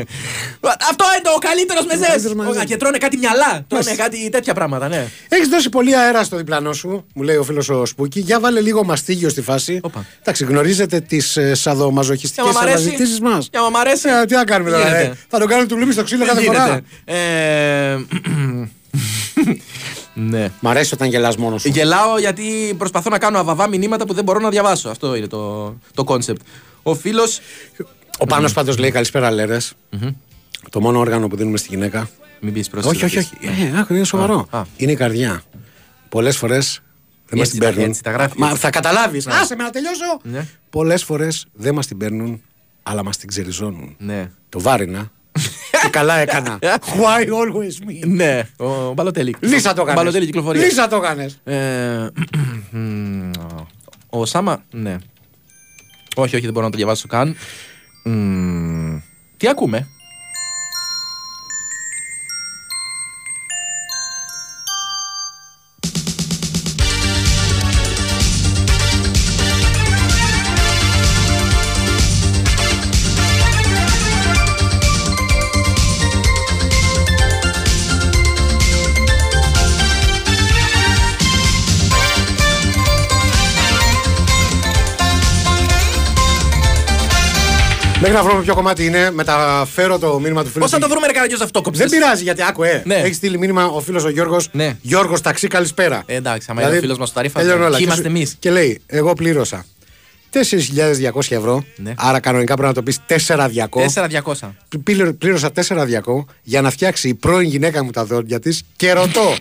Αυτό 0.89 1.05
είναι 1.20 1.30
ο 1.36 1.39
καλύτερος 1.39 1.86
καλύτερος 1.86 1.86
μεζέ! 1.86 2.36
μεζές. 2.36 2.63
Και 2.65 2.78
τρώνε 2.78 2.97
κάτι 2.97 3.18
μυαλά. 3.18 3.65
Τρώνε 3.68 3.84
Μάλιστα. 3.84 3.95
κάτι 4.03 4.30
τέτοια 4.30 4.53
πράγματα, 4.53 4.88
ναι. 4.88 5.07
Έχεις 5.30 5.47
δώσει 5.47 5.70
πολύ 5.70 5.97
αέρα 5.97 6.24
στο 6.24 6.38
διπλανό 6.38 6.74
σου, 6.74 7.05
μου 7.13 7.24
λέει 7.24 7.36
ο 7.36 7.43
φίλος 7.43 7.70
ο 7.70 7.86
Σπούκι. 7.86 8.20
Για 8.20 8.39
βάλε 8.39 8.59
λίγο 8.59 8.84
μαστίγιο 8.84 9.30
στη 9.30 9.41
φάση. 9.41 9.80
Όπα. 9.84 10.05
Εντάξει, 10.20 10.45
γνωρίζετε 10.45 10.99
τις 10.99 11.38
ε, 11.38 11.53
σαδομαζοχιστικές 11.53 12.43
Για 12.43 12.53
μα 12.53 12.59
αρέσει. 12.59 12.84
αναζητήσεις 12.84 13.20
μας; 13.20 13.47
Για 13.51 13.61
μα 13.61 13.70
μ' 13.70 13.78
αρέσει. 13.78 14.09
Ε, 14.22 14.26
τι 14.26 14.34
να 14.34 14.43
κάνουμε 14.43 14.70
τώρα, 14.70 14.84
Γίνεται. 14.84 15.03
ε. 15.03 15.18
Θα 15.28 15.39
τον 15.39 15.47
κάνουμε 15.47 15.68
του 15.68 15.78
λουμί 15.78 15.91
στο 15.91 16.03
ξύλο 16.03 16.26
Δεν 16.26 16.36
κάθε 16.36 16.45
φορά. 16.45 16.82
γίνεται. 19.41 19.61
Ε, 20.15 20.19
Ναι. 20.19 20.51
Μ' 20.59 20.67
αρέσει 20.67 20.93
όταν 20.93 21.07
γελάς 21.09 21.38
μόνος 21.38 21.61
σου. 21.61 21.69
Γελάω 21.69 22.19
γιατί 22.19 22.75
προσπαθώ 22.77 23.09
να 23.09 23.17
κάνω 23.17 23.39
αβαβά 23.39 23.67
μηνύματα 23.69 24.05
που 24.05 24.13
δεν 24.13 24.23
μπορώ 24.23 24.39
να 24.39 24.49
διαβάσω. 24.49 24.89
Αυτό 24.89 25.15
είναι 25.15 25.27
το, 25.27 25.65
το 25.93 26.03
concept. 26.07 26.35
Ο 26.83 26.95
φίλο. 26.95 27.21
Ο 28.19 28.25
Πάνος 28.25 28.53
πάντως 28.53 28.77
λέει 28.77 28.91
καλησπέρα, 28.91 29.31
λέρες. 29.31 29.73
Το 30.69 30.79
μόνο 30.81 30.99
όργανο 30.99 31.27
που 31.27 31.35
δίνουμε 31.35 31.57
στη 31.57 31.67
γυναίκα. 31.69 32.09
Μην 32.39 32.53
πεις 32.53 32.69
πρόσεχε. 32.69 33.05
όχι, 33.05 33.17
όχι, 33.17 33.17
όχι. 33.17 33.63
Ε, 33.73 33.79
άκου, 33.79 33.93
είναι 33.93 34.03
σοβαρό. 34.03 34.47
Α, 34.49 34.59
α. 34.59 34.65
Είναι 34.77 34.91
η 34.91 34.95
καρδιά. 34.95 35.43
Πολλές 36.09 36.38
φορές 36.38 36.81
δεν 37.29 37.38
μας 37.39 37.47
Έτσι 37.47 37.51
την 37.51 37.59
τα- 37.59 37.65
παίρνουν. 37.73 37.89
έτσι 37.89 38.03
τα 38.03 38.11
γράφεις, 38.11 38.35
Μα 38.39 38.47
έτσι. 38.47 38.59
θα 38.59 38.69
καταλάβεις. 38.69 39.27
Άσε 39.27 39.55
με 39.55 39.63
να 39.63 39.69
τελειώσω. 39.69 40.19
Ναι. 40.23 40.47
Πολλές 40.69 41.03
φορές 41.03 41.45
δεν 41.53 41.73
μας 41.73 41.88
την 41.88 41.97
παίρνουν, 41.97 42.41
αλλά 42.83 43.03
μας 43.03 43.17
την 43.17 43.27
ξεριζώνουν. 43.27 43.95
Ναι. 43.97 44.29
Το 44.49 44.59
βάρινα. 44.61 45.11
Και 45.88 45.97
καλά 45.99 46.17
έκανα. 46.17 46.59
Why 46.61 47.25
always 47.27 47.89
me; 47.89 48.07
Ναι, 48.07 48.41
ο 48.57 48.93
Μπαλοτέλη. 48.93 49.35
Λύσα 49.39 49.73
το 49.73 49.81
Ο 49.81 49.85
Μπαλοτέλη 49.85 50.11
κάνεις. 50.11 50.25
κυκλοφορία. 50.25 50.61
Λύσα 50.63 50.88
το 50.88 50.99
κάνεις. 50.99 51.39
Ε, 51.43 52.09
μ, 52.71 53.29
ο 54.09 54.25
Σάμα, 54.25 54.63
ναι. 54.71 54.95
Όχι, 56.15 56.35
όχι, 56.35 56.43
δεν 56.43 56.53
μπορώ 56.53 56.65
να 56.65 56.71
το 56.71 56.77
διαβάσω 56.77 57.07
καν. 57.07 57.35
Μ, 58.03 58.97
τι 59.38 59.47
ακούμε; 59.47 59.88
Να 88.18 88.24
βρούμε 88.24 88.41
ποιο 88.43 88.53
κομμάτι 88.55 88.86
είναι, 88.86 89.11
μεταφέρω 89.11 89.99
το 89.99 90.20
μήνυμα 90.20 90.43
του 90.43 90.49
φίλου. 90.49 90.61
Πώς 90.61 90.72
θα 90.72 90.80
το 90.80 90.89
βρούμε, 90.89 91.07
ρε 91.07 91.13
Καραγκιόζη, 91.13 91.43
αυτό 91.43 91.61
κόψε. 91.61 91.82
Δεν 91.86 91.89
πειράζει 91.99 92.24
γιατί 92.24 92.43
άκου, 92.43 92.63
ε. 92.63 92.82
Ναι. 92.86 92.95
Έχεις 92.95 93.15
στείλει 93.15 93.38
μήνυμα 93.38 93.65
ο 93.65 93.80
φίλος 93.80 94.03
ο 94.03 94.09
Γιώργος. 94.09 94.49
Ναι. 94.51 94.78
Γιώργος 94.82 95.22
Ταξί, 95.22 95.47
καλησπέρα. 95.47 96.03
Ε, 96.05 96.15
εντάξει, 96.15 96.47
άμα 96.51 96.61
είναι 96.61 96.76
ο 96.78 96.80
φίλος 96.80 96.97
μας 96.97 97.07
στο 97.07 97.18
Ταρίφα, 97.18 97.39
τελειώνει 97.39 97.57
ποιοι 97.59 97.68
όλα. 97.70 97.78
Και 97.78 97.84
είμαστε 97.84 98.01
σου- 98.03 98.09
εμείς; 98.09 98.36
Και 98.39 98.51
λέει, 98.51 98.82
εγώ 98.86 99.13
πλήρωσα 99.13 99.65
4.200 100.30 101.36
ευρώ. 101.36 101.63
Ναι. 101.76 101.93
Άρα 101.97 102.20
κανονικά 102.20 102.53
πρέπει 102.53 102.68
να 102.68 102.74
το 102.74 102.82
πεις 102.84 102.99
4.200. 103.05 103.86
4-200. 103.86 104.55
Πλήρω- 104.84 105.13
Πλήρωσα 105.13 105.51
4.200 105.51 106.26
για 106.43 106.61
να 106.61 106.70
φτιάξει 106.70 107.07
η 107.09 107.13
πρώην 107.13 107.49
γυναίκα 107.49 107.84
μου 107.84 107.91
τα 107.91 108.05
δόντια 108.05 108.39
της 108.39 108.63
και 108.76 108.91
ρωτώ 108.93 109.36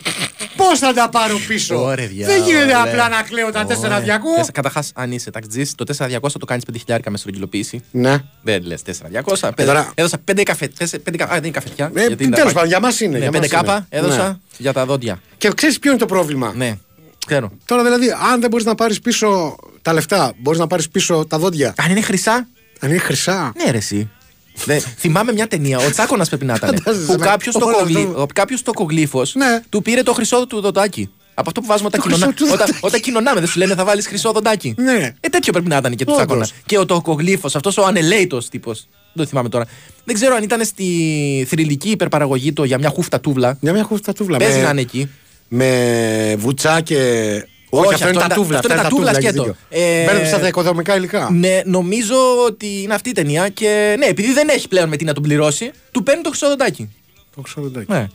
πώς 0.68 0.78
θα 0.78 0.92
τα 0.92 1.08
πάρω 1.08 1.38
πίσω; 1.48 1.82
Ωραία, 1.84 2.06
Δεν 2.06 2.42
γίνεται 2.42 2.64
διάολε. 2.64 2.90
απλά 2.90 3.08
να 3.08 3.22
κλαίω 3.22 3.50
τα 3.52 3.64
4.200. 3.66 4.50
Καταρχάς, 4.52 4.90
αν 4.94 5.12
είσαι 5.12 5.30
ταξιτζή, 5.30 5.74
το 5.74 5.84
4-200 5.84 6.38
το 6.38 6.44
κάνεις 6.46 6.64
5.000 6.86 7.10
με 7.10 7.16
στρογγυλοποίηση. 7.18 7.82
Ναι. 7.90 8.16
Δεν 8.42 8.62
λες 8.62 8.82
4-200. 8.82 9.52
Ε, 9.56 9.64
τώρα- 9.64 9.90
Έδωσα 9.94 10.18
5 10.24 10.42
καφέ. 10.42 10.66
τέσσε- 10.68 10.98
πέντε 10.98 11.16
κα- 11.16 11.24
Α, 11.24 11.28
δεν 11.28 11.38
είναι 11.42 11.50
καφετιά. 11.50 11.90
Ε, 11.94 12.06
γιατί 12.06 12.24
είναι 12.24 12.34
τέλος 12.36 12.48
τα- 12.48 12.54
πάντων, 12.54 12.68
για 12.70 12.80
μας 12.80 13.00
είναι, 13.00 13.12
Ναι, 13.12 13.18
για 13.18 13.30
5 13.30 13.38
μας 13.38 13.48
κάπα 13.48 13.74
είναι. 13.74 13.86
έδωσα 13.88 14.28
Ναι. 14.28 14.36
για 14.58 14.72
τα 14.72 14.84
δόντια. 14.86 15.20
Και 15.38 15.50
ξέρεις 15.54 15.78
ποιο 15.78 15.90
είναι 15.90 16.00
το 16.00 16.06
πρόβλημα; 16.06 16.52
Ναι, 16.56 16.74
ξέρω. 17.26 17.50
Τώρα 17.64 17.82
δηλαδή, 17.82 18.06
αν 18.32 18.40
δεν 18.40 18.50
μπορείς 18.50 18.64
να 18.66 18.74
πάρεις 18.74 19.00
πίσω 19.00 19.56
τα 19.82 19.92
λεφτά, 19.92 20.32
μπορείς 20.38 20.58
να 20.60 20.66
πάρεις 20.66 20.88
πίσω 20.88 21.24
τα 21.28 21.38
δόντια; 21.38 21.74
Αν 21.78 21.90
είναι 21.90 22.00
χρυσά, 22.00 22.46
Αν 22.80 22.90
είναι 22.90 22.98
χρυσά. 22.98 23.52
ναι, 23.64 23.70
ρε, 23.70 23.76
εσύ. 23.76 24.10
Δε, 24.64 24.78
θυμάμαι 24.78 25.32
μια 25.32 25.46
ταινία, 25.46 25.78
ο 25.78 25.90
Τσάκονα 25.90 26.24
πρέπει 26.24 26.44
να 26.44 26.54
ήταν. 26.54 26.76
Φαντάζεσαι, 26.76 27.12
που 27.12 27.18
ναι. 27.18 27.26
κάποιος 27.26 27.54
Όλο 27.54 27.66
αυτό. 27.76 28.26
κάποιος 28.34 28.62
τοκογλύφο 28.62 29.22
Ναι. 29.32 29.60
του 29.68 29.82
πήρε 29.82 30.02
το 30.02 30.12
χρυσό 30.12 30.46
του 30.46 30.60
δοντάκι. 30.60 31.10
Από 31.34 31.48
αυτό 31.48 31.60
που 31.60 31.66
βάζουμε 31.66 31.88
όταν, 31.88 32.00
Το 32.00 32.06
κοινωνά, 32.08 32.26
χρυσό 32.26 32.44
του 32.44 32.50
όταν, 32.54 32.66
δοντάκι. 32.66 32.86
όταν 32.86 33.00
κοινωνάμε, 33.00 33.40
δεν 33.40 33.48
σου 33.48 33.58
λένε 33.58 33.74
θα 33.74 33.84
βάλεις 33.84 34.06
χρυσό 34.06 34.32
δοντάκι. 34.32 34.74
Ναι. 34.78 35.14
Ε, 35.20 35.28
τέτοιο 35.28 35.52
πρέπει 35.52 35.68
να 35.68 35.76
ήταν 35.76 35.94
και 35.94 36.04
του 36.04 36.12
Όντως. 36.12 36.26
Τσάκονα. 36.26 36.48
Και 36.66 36.78
ο 36.78 36.86
τοκογλύφο, 36.86 37.48
αυτός 37.54 37.76
ο 37.76 37.84
ανελέητο 37.84 38.38
τύπος. 38.50 38.88
Δεν 39.12 39.24
το 39.24 39.26
θυμάμαι 39.30 39.48
τώρα. 39.48 39.66
Δεν 40.04 40.14
ξέρω 40.14 40.34
αν 40.34 40.42
ήταν 40.42 40.64
στη 40.64 41.46
θρηλυκή 41.48 41.90
υπερπαραγωγή 41.90 42.52
του 42.52 42.64
για 42.64 42.78
μια 42.78 42.88
χούφτα 42.88 43.20
τούβλα. 43.20 43.56
Μια 43.60 43.72
μια 43.72 43.82
χούφτα 43.82 44.12
τούβλα. 44.12 44.38
Παίζει 44.38 44.56
με- 44.58 44.62
να 44.64 44.70
είναι 44.70 44.80
εκεί. 44.80 45.10
Με 45.48 46.34
βουτσά 46.38 46.80
και. 46.80 46.96
Όχι, 47.70 47.94
αυτό 47.94 48.08
είναι 48.08 48.18
τα 48.18 48.28
τούβλα. 48.34 48.58
αυτό 48.58 48.72
είναι 48.72 48.82
τα 48.82 48.88
τούβλα 48.88 49.10
έχεις 49.10 49.22
σκέτο. 49.24 49.42
δίκιο. 49.42 49.56
Ε, 49.68 50.04
Μπέρδεψα 50.04 50.38
τα 50.38 50.46
οικοδομικά 50.46 50.96
υλικά. 50.96 51.30
Ναι, 51.32 51.60
νομίζω 51.64 52.16
ότι 52.46 52.82
είναι 52.82 52.94
αυτή 52.94 53.08
η 53.08 53.12
ταινία 53.12 53.48
και 53.48 53.94
ναι, 53.98 54.06
επειδή 54.06 54.32
δεν 54.32 54.48
έχει 54.48 54.68
πλέον 54.68 54.88
με 54.88 54.96
τι 54.96 55.04
να 55.04 55.12
τον 55.12 55.22
πληρώσει, 55.22 55.70
του 55.92 56.02
παίρνει 56.02 56.22
το 56.22 56.28
χρυσό 56.28 56.48
δοντάκι. 56.48 56.88
Το 57.34 57.40
ξέρω, 57.40 57.66
εντάξει. 57.66 57.90
Ναι. 57.92 58.06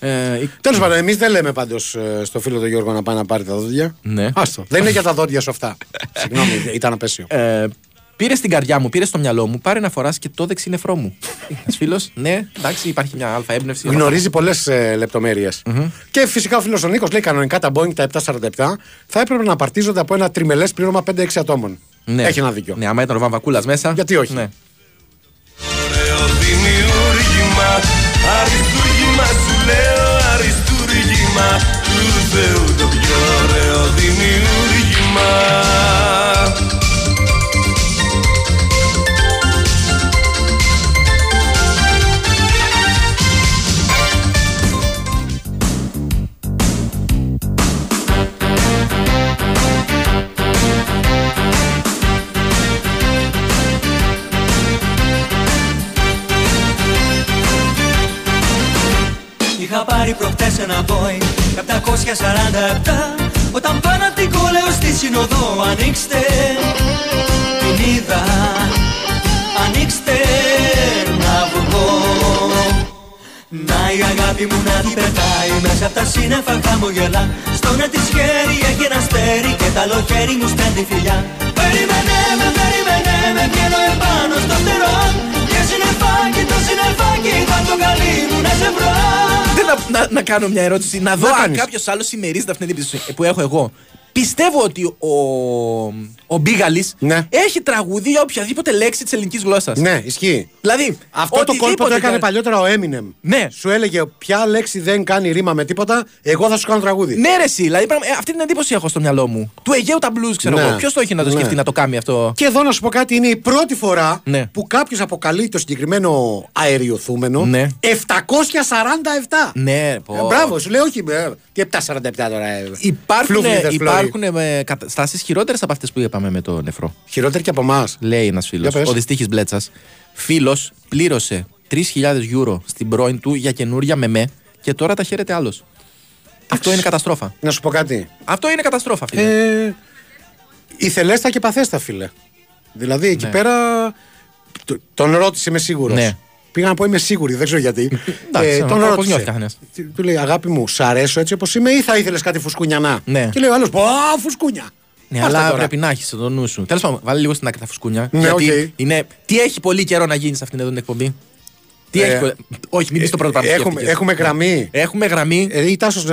Ε, 0.00 0.40
η- 0.42 0.50
Τέλος 0.60 0.78
πάντων, 0.78 0.96
εμείς 0.96 1.16
δεν 1.16 1.30
λέμε 1.30 1.52
πάντως 1.52 1.96
στο 2.22 2.40
φίλο 2.40 2.60
του 2.60 2.66
Γιώργο 2.66 2.92
να 2.92 3.02
πάει 3.02 3.16
να 3.16 3.24
πάρει 3.24 3.44
τα 3.44 3.54
δόντια. 3.54 3.96
Ναι. 4.02 4.28
Άστο. 4.34 4.64
Δεν 4.68 4.80
είναι 4.80 4.90
για 4.90 5.02
τα 5.02 5.12
δόντια 5.14 5.40
σου 5.40 5.50
αυτά. 5.50 5.76
Συγγνώμη, 6.20 6.50
ήταν 6.74 6.92
απέσιο. 6.92 7.26
ε, 7.28 7.66
πήρε 8.22 8.34
στην 8.34 8.50
καρδιά 8.50 8.78
μου, 8.78 8.88
πήρε 8.88 9.04
στο 9.04 9.18
μυαλό 9.18 9.46
μου, 9.46 9.58
πάρε 9.58 9.80
να 9.80 9.90
φοράς 9.90 10.18
και 10.18 10.28
το 10.34 10.46
δεξινεφρό 10.46 10.96
μου. 10.96 11.16
Ένας 11.48 11.76
φίλος, 11.76 12.10
ναι, 12.14 12.48
εντάξει, 12.58 12.88
υπάρχει 12.88 13.16
μια 13.16 13.34
αλφα 13.34 13.52
έμπνευση. 13.52 13.88
Γνωρίζει 13.88 14.30
πολλές 14.30 14.66
ε, 14.66 14.94
λεπτομέρειες. 14.96 15.62
Και 16.10 16.26
φυσικά 16.26 16.56
ο 16.56 16.60
φίλος 16.60 16.82
ο 16.82 16.88
Νίκος 16.88 17.10
λέει 17.10 17.20
κανονικά 17.20 17.58
τα 17.58 17.70
Boeing 17.74 17.94
τα 17.94 18.06
747 18.12 18.20
θα 19.06 19.20
έπρεπε 19.20 19.42
να 19.42 19.52
απαρτίζονται 19.52 20.00
από 20.00 20.14
ένα 20.14 20.30
τριμελές 20.30 20.72
πλήρωμα 20.72 21.02
5-6 21.10 21.26
ατόμων. 21.34 21.78
Ναι. 22.04 22.22
Έχει 22.22 22.38
ένα 22.38 22.52
δίκιο. 22.52 22.74
Ναι, 22.76 22.86
άμα 22.86 23.02
ήταν 23.02 23.16
ο 23.16 23.18
Βαμβακούλα 23.18 23.62
μέσα. 23.64 23.92
Γιατί 23.92 24.16
όχι. 24.16 24.32
Ναι. 24.32 24.48
Ωραίο 25.84 26.26
δημιούργημα 26.42 27.70
Αριστούργημα 28.40 29.26
σου 29.26 29.66
λέω 29.66 30.10
Αριστούργημα 30.34 31.48
Του 31.84 32.06
Θεού 32.32 32.64
το 32.78 32.86
πιο 32.96 33.16
ωραίο 33.42 33.86
δημιούργημα 33.86 35.91
Είχα 59.72 59.84
πάρει 59.84 60.14
προχτές 60.14 60.58
ένα 60.58 60.84
Boeing 60.88 61.22
747 61.56 63.22
Όταν 63.52 63.80
πάνω 63.80 64.04
απ' 64.08 64.14
την 64.14 64.30
κόλεο 64.30 64.68
στη 64.78 64.90
συνοδό 65.00 65.46
ανοίξτε 65.70 66.20
την 67.60 67.76
είδα. 67.90 68.22
Ανοίξτε 69.64 70.16
να 71.22 71.34
βγω. 71.52 71.88
Να 73.48 73.80
η 73.98 74.00
αγάπη 74.12 74.44
μου 74.50 74.58
να 74.68 74.76
την 74.84 74.94
πετάει 74.94 75.52
Μέσα 75.66 75.86
απ' 75.86 75.94
τα 75.94 76.04
σύννεφα 76.04 76.54
χαμογελά. 76.64 77.24
Στο 77.58 77.70
να 77.78 77.86
της 77.92 78.06
χέρι 78.14 78.58
έχει 78.70 78.84
ένα 78.88 78.98
αστέρι 79.02 79.52
Και 79.60 79.68
τ' 79.74 79.78
άλλο 79.82 79.98
χέρι 80.08 80.34
μου 80.40 80.48
στέλνει 80.54 80.84
φιλιά. 80.90 81.18
Περίμενε 81.58 82.18
με, 82.38 82.48
περίμενε 82.58 83.16
με 83.36 83.44
Βγαίνω 83.52 83.80
επάνω 83.92 84.34
στο 84.44 84.54
φτερό 84.62 84.94
Και 85.31 85.31
συννεφάκι, 85.92 86.44
το 86.44 86.54
συννεφάκι 86.66 87.44
Θα 87.50 87.58
το 87.70 87.76
καλή 87.84 88.12
μου 88.34 88.40
να 88.42 88.48
σε 88.48 88.70
βρω 88.76 88.90
Δεν 89.54 89.64
να, 89.66 89.98
να, 90.00 90.06
να 90.10 90.22
κάνω 90.22 90.48
μια 90.48 90.62
ερώτηση. 90.62 91.00
Να 91.00 91.16
δω 91.16 91.28
Να 91.28 91.34
αν 91.34 91.40
κάνεις. 91.40 91.58
κάποιος 91.58 91.88
άλλος 91.88 92.06
συμμερίζεται 92.06 92.50
αυτή 92.50 92.66
την 92.66 92.74
εντύπωση 92.76 93.12
που 93.14 93.24
έχω 93.24 93.40
εγώ. 93.40 93.72
Πιστεύω 94.12 94.62
ότι 94.62 94.84
ο, 94.98 95.08
ο 96.26 96.38
Μπίγαλης 96.38 96.94
Ναι. 96.98 97.26
έχει 97.30 97.60
τραγούδι 97.60 98.10
για 98.10 98.20
οποιαδήποτε 98.22 98.72
λέξη 98.72 99.02
της 99.04 99.12
ελληνικής 99.12 99.42
γλώσσας. 99.42 99.78
Ναι, 99.78 100.02
ισχύει. 100.04 100.48
Δηλαδή, 100.60 100.98
Αυτό 101.10 101.38
το 101.38 101.44
κόλπο 101.44 101.62
οτιδήποτε 101.64 101.90
το 101.90 101.96
έκανε 101.96 102.18
κάνει- 102.18 102.22
παλιότερα 102.22 102.60
ο 102.60 102.64
Eminem. 102.66 103.12
Ναι. 103.20 103.46
Σου 103.50 103.70
έλεγε 103.70 104.02
ποια 104.18 104.46
λέξη 104.46 104.80
δεν 104.80 105.04
κάνει 105.04 105.30
ρήμα 105.32 105.52
με 105.52 105.64
τίποτα, 105.64 106.06
εγώ 106.22 106.48
θα 106.48 106.56
σου 106.56 106.66
κάνω 106.66 106.80
τραγούδι. 106.80 107.16
Ναι, 107.16 107.36
ρε, 107.36 107.42
εσύ. 107.42 107.62
Δηλαδή, 107.62 107.86
πράγμα- 107.86 108.06
ε, 108.06 108.10
αυτή 108.18 108.30
την 108.30 108.40
εντύπωση 108.40 108.74
έχω 108.74 108.88
στο 108.88 109.00
μυαλό 109.00 109.26
μου. 109.26 109.52
Του 109.62 109.72
Αιγαίου 109.72 109.98
τα 109.98 110.08
blues, 110.14 110.34
ξέρω 110.36 110.56
Ναι. 110.56 110.62
εγώ. 110.62 110.76
Ποιος 110.76 110.92
το 110.92 111.00
έχει 111.00 111.14
να 111.14 111.22
το 111.22 111.28
Ναι. 111.28 111.34
σκεφτεί 111.34 111.54
να 111.54 111.62
το 111.62 111.72
κάνει 111.72 111.96
αυτό; 111.96 112.32
Και 112.36 112.44
εδώ 112.44 112.62
να 112.62 112.72
σου 112.72 112.80
πω 112.80 112.88
κάτι, 112.88 113.14
είναι 113.14 113.26
η 113.28 113.36
πρώτη 113.36 113.74
φορά 113.74 114.20
Ναι. 114.24 114.46
που 114.46 114.66
κάποιος 114.66 115.00
αποκαλεί 115.00 115.48
το 115.48 115.58
συγκεκριμένο 115.58 116.44
αεριοθούμενο 116.52 117.44
Ναι. 117.44 117.66
747. 117.80 119.52
Ναι, 119.54 119.96
πω. 120.04 120.14
Ε, 120.16 120.20
μπράβο, 120.26 120.58
σου 120.58 120.70
λέει 120.70 120.80
όχι. 120.80 121.04
ε, 121.10 121.28
Τι 121.52 121.60
747 121.60 122.28
τώρα. 122.30 122.46
ε, 122.46 122.70
Υπάρχουν, 122.78 123.26
φλούφλιδες, 123.26 123.76
φλόρι. 123.76 124.01
Υπάρχουν 124.04 124.38
ε, 124.38 124.62
καταστάσει 124.62 125.18
χειρότερες 125.18 125.62
από 125.62 125.72
αυτές 125.72 125.92
που 125.92 126.00
είπαμε 126.00 126.30
με 126.30 126.40
το 126.40 126.62
νεφρό. 126.62 126.94
Χειρότερη 127.08 127.42
και 127.42 127.50
από 127.50 127.60
εμάς. 127.60 127.96
Λέει 128.00 128.26
ένας 128.26 128.48
φίλος. 128.48 128.68
Για 128.72 128.80
πες. 128.80 128.88
Ο 128.88 128.92
Δυστύχης 128.92 129.28
Μπλέτσας. 129.28 129.70
Φίλος 130.12 130.72
πλήρωσε 130.88 131.46
3.000 131.70 131.80
euro 132.34 132.60
στην 132.66 132.88
πρώην 132.88 133.20
του 133.20 133.34
για 133.34 133.52
καινούρια 133.52 133.96
μεμέ 133.96 134.26
και 134.60 134.74
τώρα 134.74 134.94
τα 134.94 135.02
χαίρεται 135.02 135.32
άλλος. 135.32 135.64
Αυτό 136.48 136.72
είναι 136.72 136.82
καταστρόφα. 136.82 137.34
Να 137.40 137.50
σου 137.50 137.60
πω 137.60 137.68
κάτι. 137.70 138.08
Αυτό 138.24 138.50
είναι 138.50 138.62
καταστρόφα, 138.62 139.06
φίλε. 139.06 139.22
Ε, 139.66 139.74
ηθελέστα 140.76 141.30
και 141.30 141.40
παθέστα, 141.40 141.78
φίλε. 141.78 142.10
Δηλαδή 142.72 143.06
εκεί 143.08 143.24
Ναι. 143.24 143.30
πέρα. 143.30 143.52
το- 144.64 144.78
Τον 144.94 145.16
ρώτησε, 145.16 145.50
είμαι 145.50 145.58
σίγουρος. 145.58 145.96
Ναι. 145.96 146.16
Πήγα 146.52 146.66
να 146.68 146.74
πω 146.74 146.84
είμαι 146.84 146.98
σίγουρη, 146.98 147.34
δεν 147.34 147.44
ξέρω 147.44 147.60
γιατί. 147.60 147.90
Εντάξει, 148.34 148.58
τον 148.58 148.68
πώς 148.68 148.88
ρώτησε. 148.88 149.08
νιώθει 149.08 149.24
καθένας. 149.24 149.58
Τι- 149.74 149.82
Του 149.82 150.02
λέει 150.02 150.16
Αγάπη 150.16 150.48
μου, 150.48 150.68
σ' 150.68 150.80
αρέσω 150.80 151.20
έτσι 151.20 151.34
όπως 151.34 151.54
είμαι 151.54 151.70
ή 151.70 151.82
θα 151.82 151.96
ήθελες 151.98 152.22
κάτι 152.22 152.38
φουσκουνιανά; 152.38 153.00
Ναι. 153.04 153.28
Και 153.32 153.40
λέει 153.40 153.48
ο 153.50 153.54
άλλος 153.54 153.68
Α, 153.68 154.18
φουσκούνια. 154.22 154.64
Ναι, 155.08 155.20
Πάρτα 155.20 155.36
αλλά 155.38 155.46
τώρα. 155.46 155.58
πρέπει 155.58 155.76
να 155.76 155.88
έχεις 155.90 156.08
το 156.08 156.28
νου 156.28 156.46
σου. 156.46 156.64
Τέλος 156.66 156.82
πάντων, 156.82 157.00
βάλει 157.02 157.20
λίγο 157.20 157.34
στην 157.34 157.46
άκρη 157.48 157.60
τα 157.60 157.66
φουσκούνια. 157.66 158.08
Ναι, 158.12 158.20
γιατί 158.20 158.50
οκ. 158.50 158.68
είναι. 158.76 159.06
Τι 159.26 159.40
έχει 159.40 159.60
πολύ 159.60 159.84
καιρό 159.84 160.06
να 160.06 160.14
γίνεις 160.14 160.38
σε 160.38 160.44
αυτήν 160.44 160.60
εδώ 160.60 160.68
την 160.68 160.78
εκπομπή; 160.78 161.14
Τι 161.90 162.02
Ε, 162.02 162.06
έχει. 162.06 162.18
πολύ- 162.18 162.34
Όχι, 162.68 162.88
μην 162.92 163.02
πει 163.02 163.08
το 163.08 163.16
πρώτο 163.16 163.32
πράγμα. 163.32 163.48
που 163.50 163.54
Έχουμε, 163.56 163.70
σκέφτηκες. 163.80 163.92
έχουμε 163.94 164.12
γραμμή. 164.12 164.68
Έχουμε 164.72 165.06
γραμμή. 165.06 165.48
Ε, 165.52 165.70
ή 165.70 165.76
Τάσος 165.76 166.04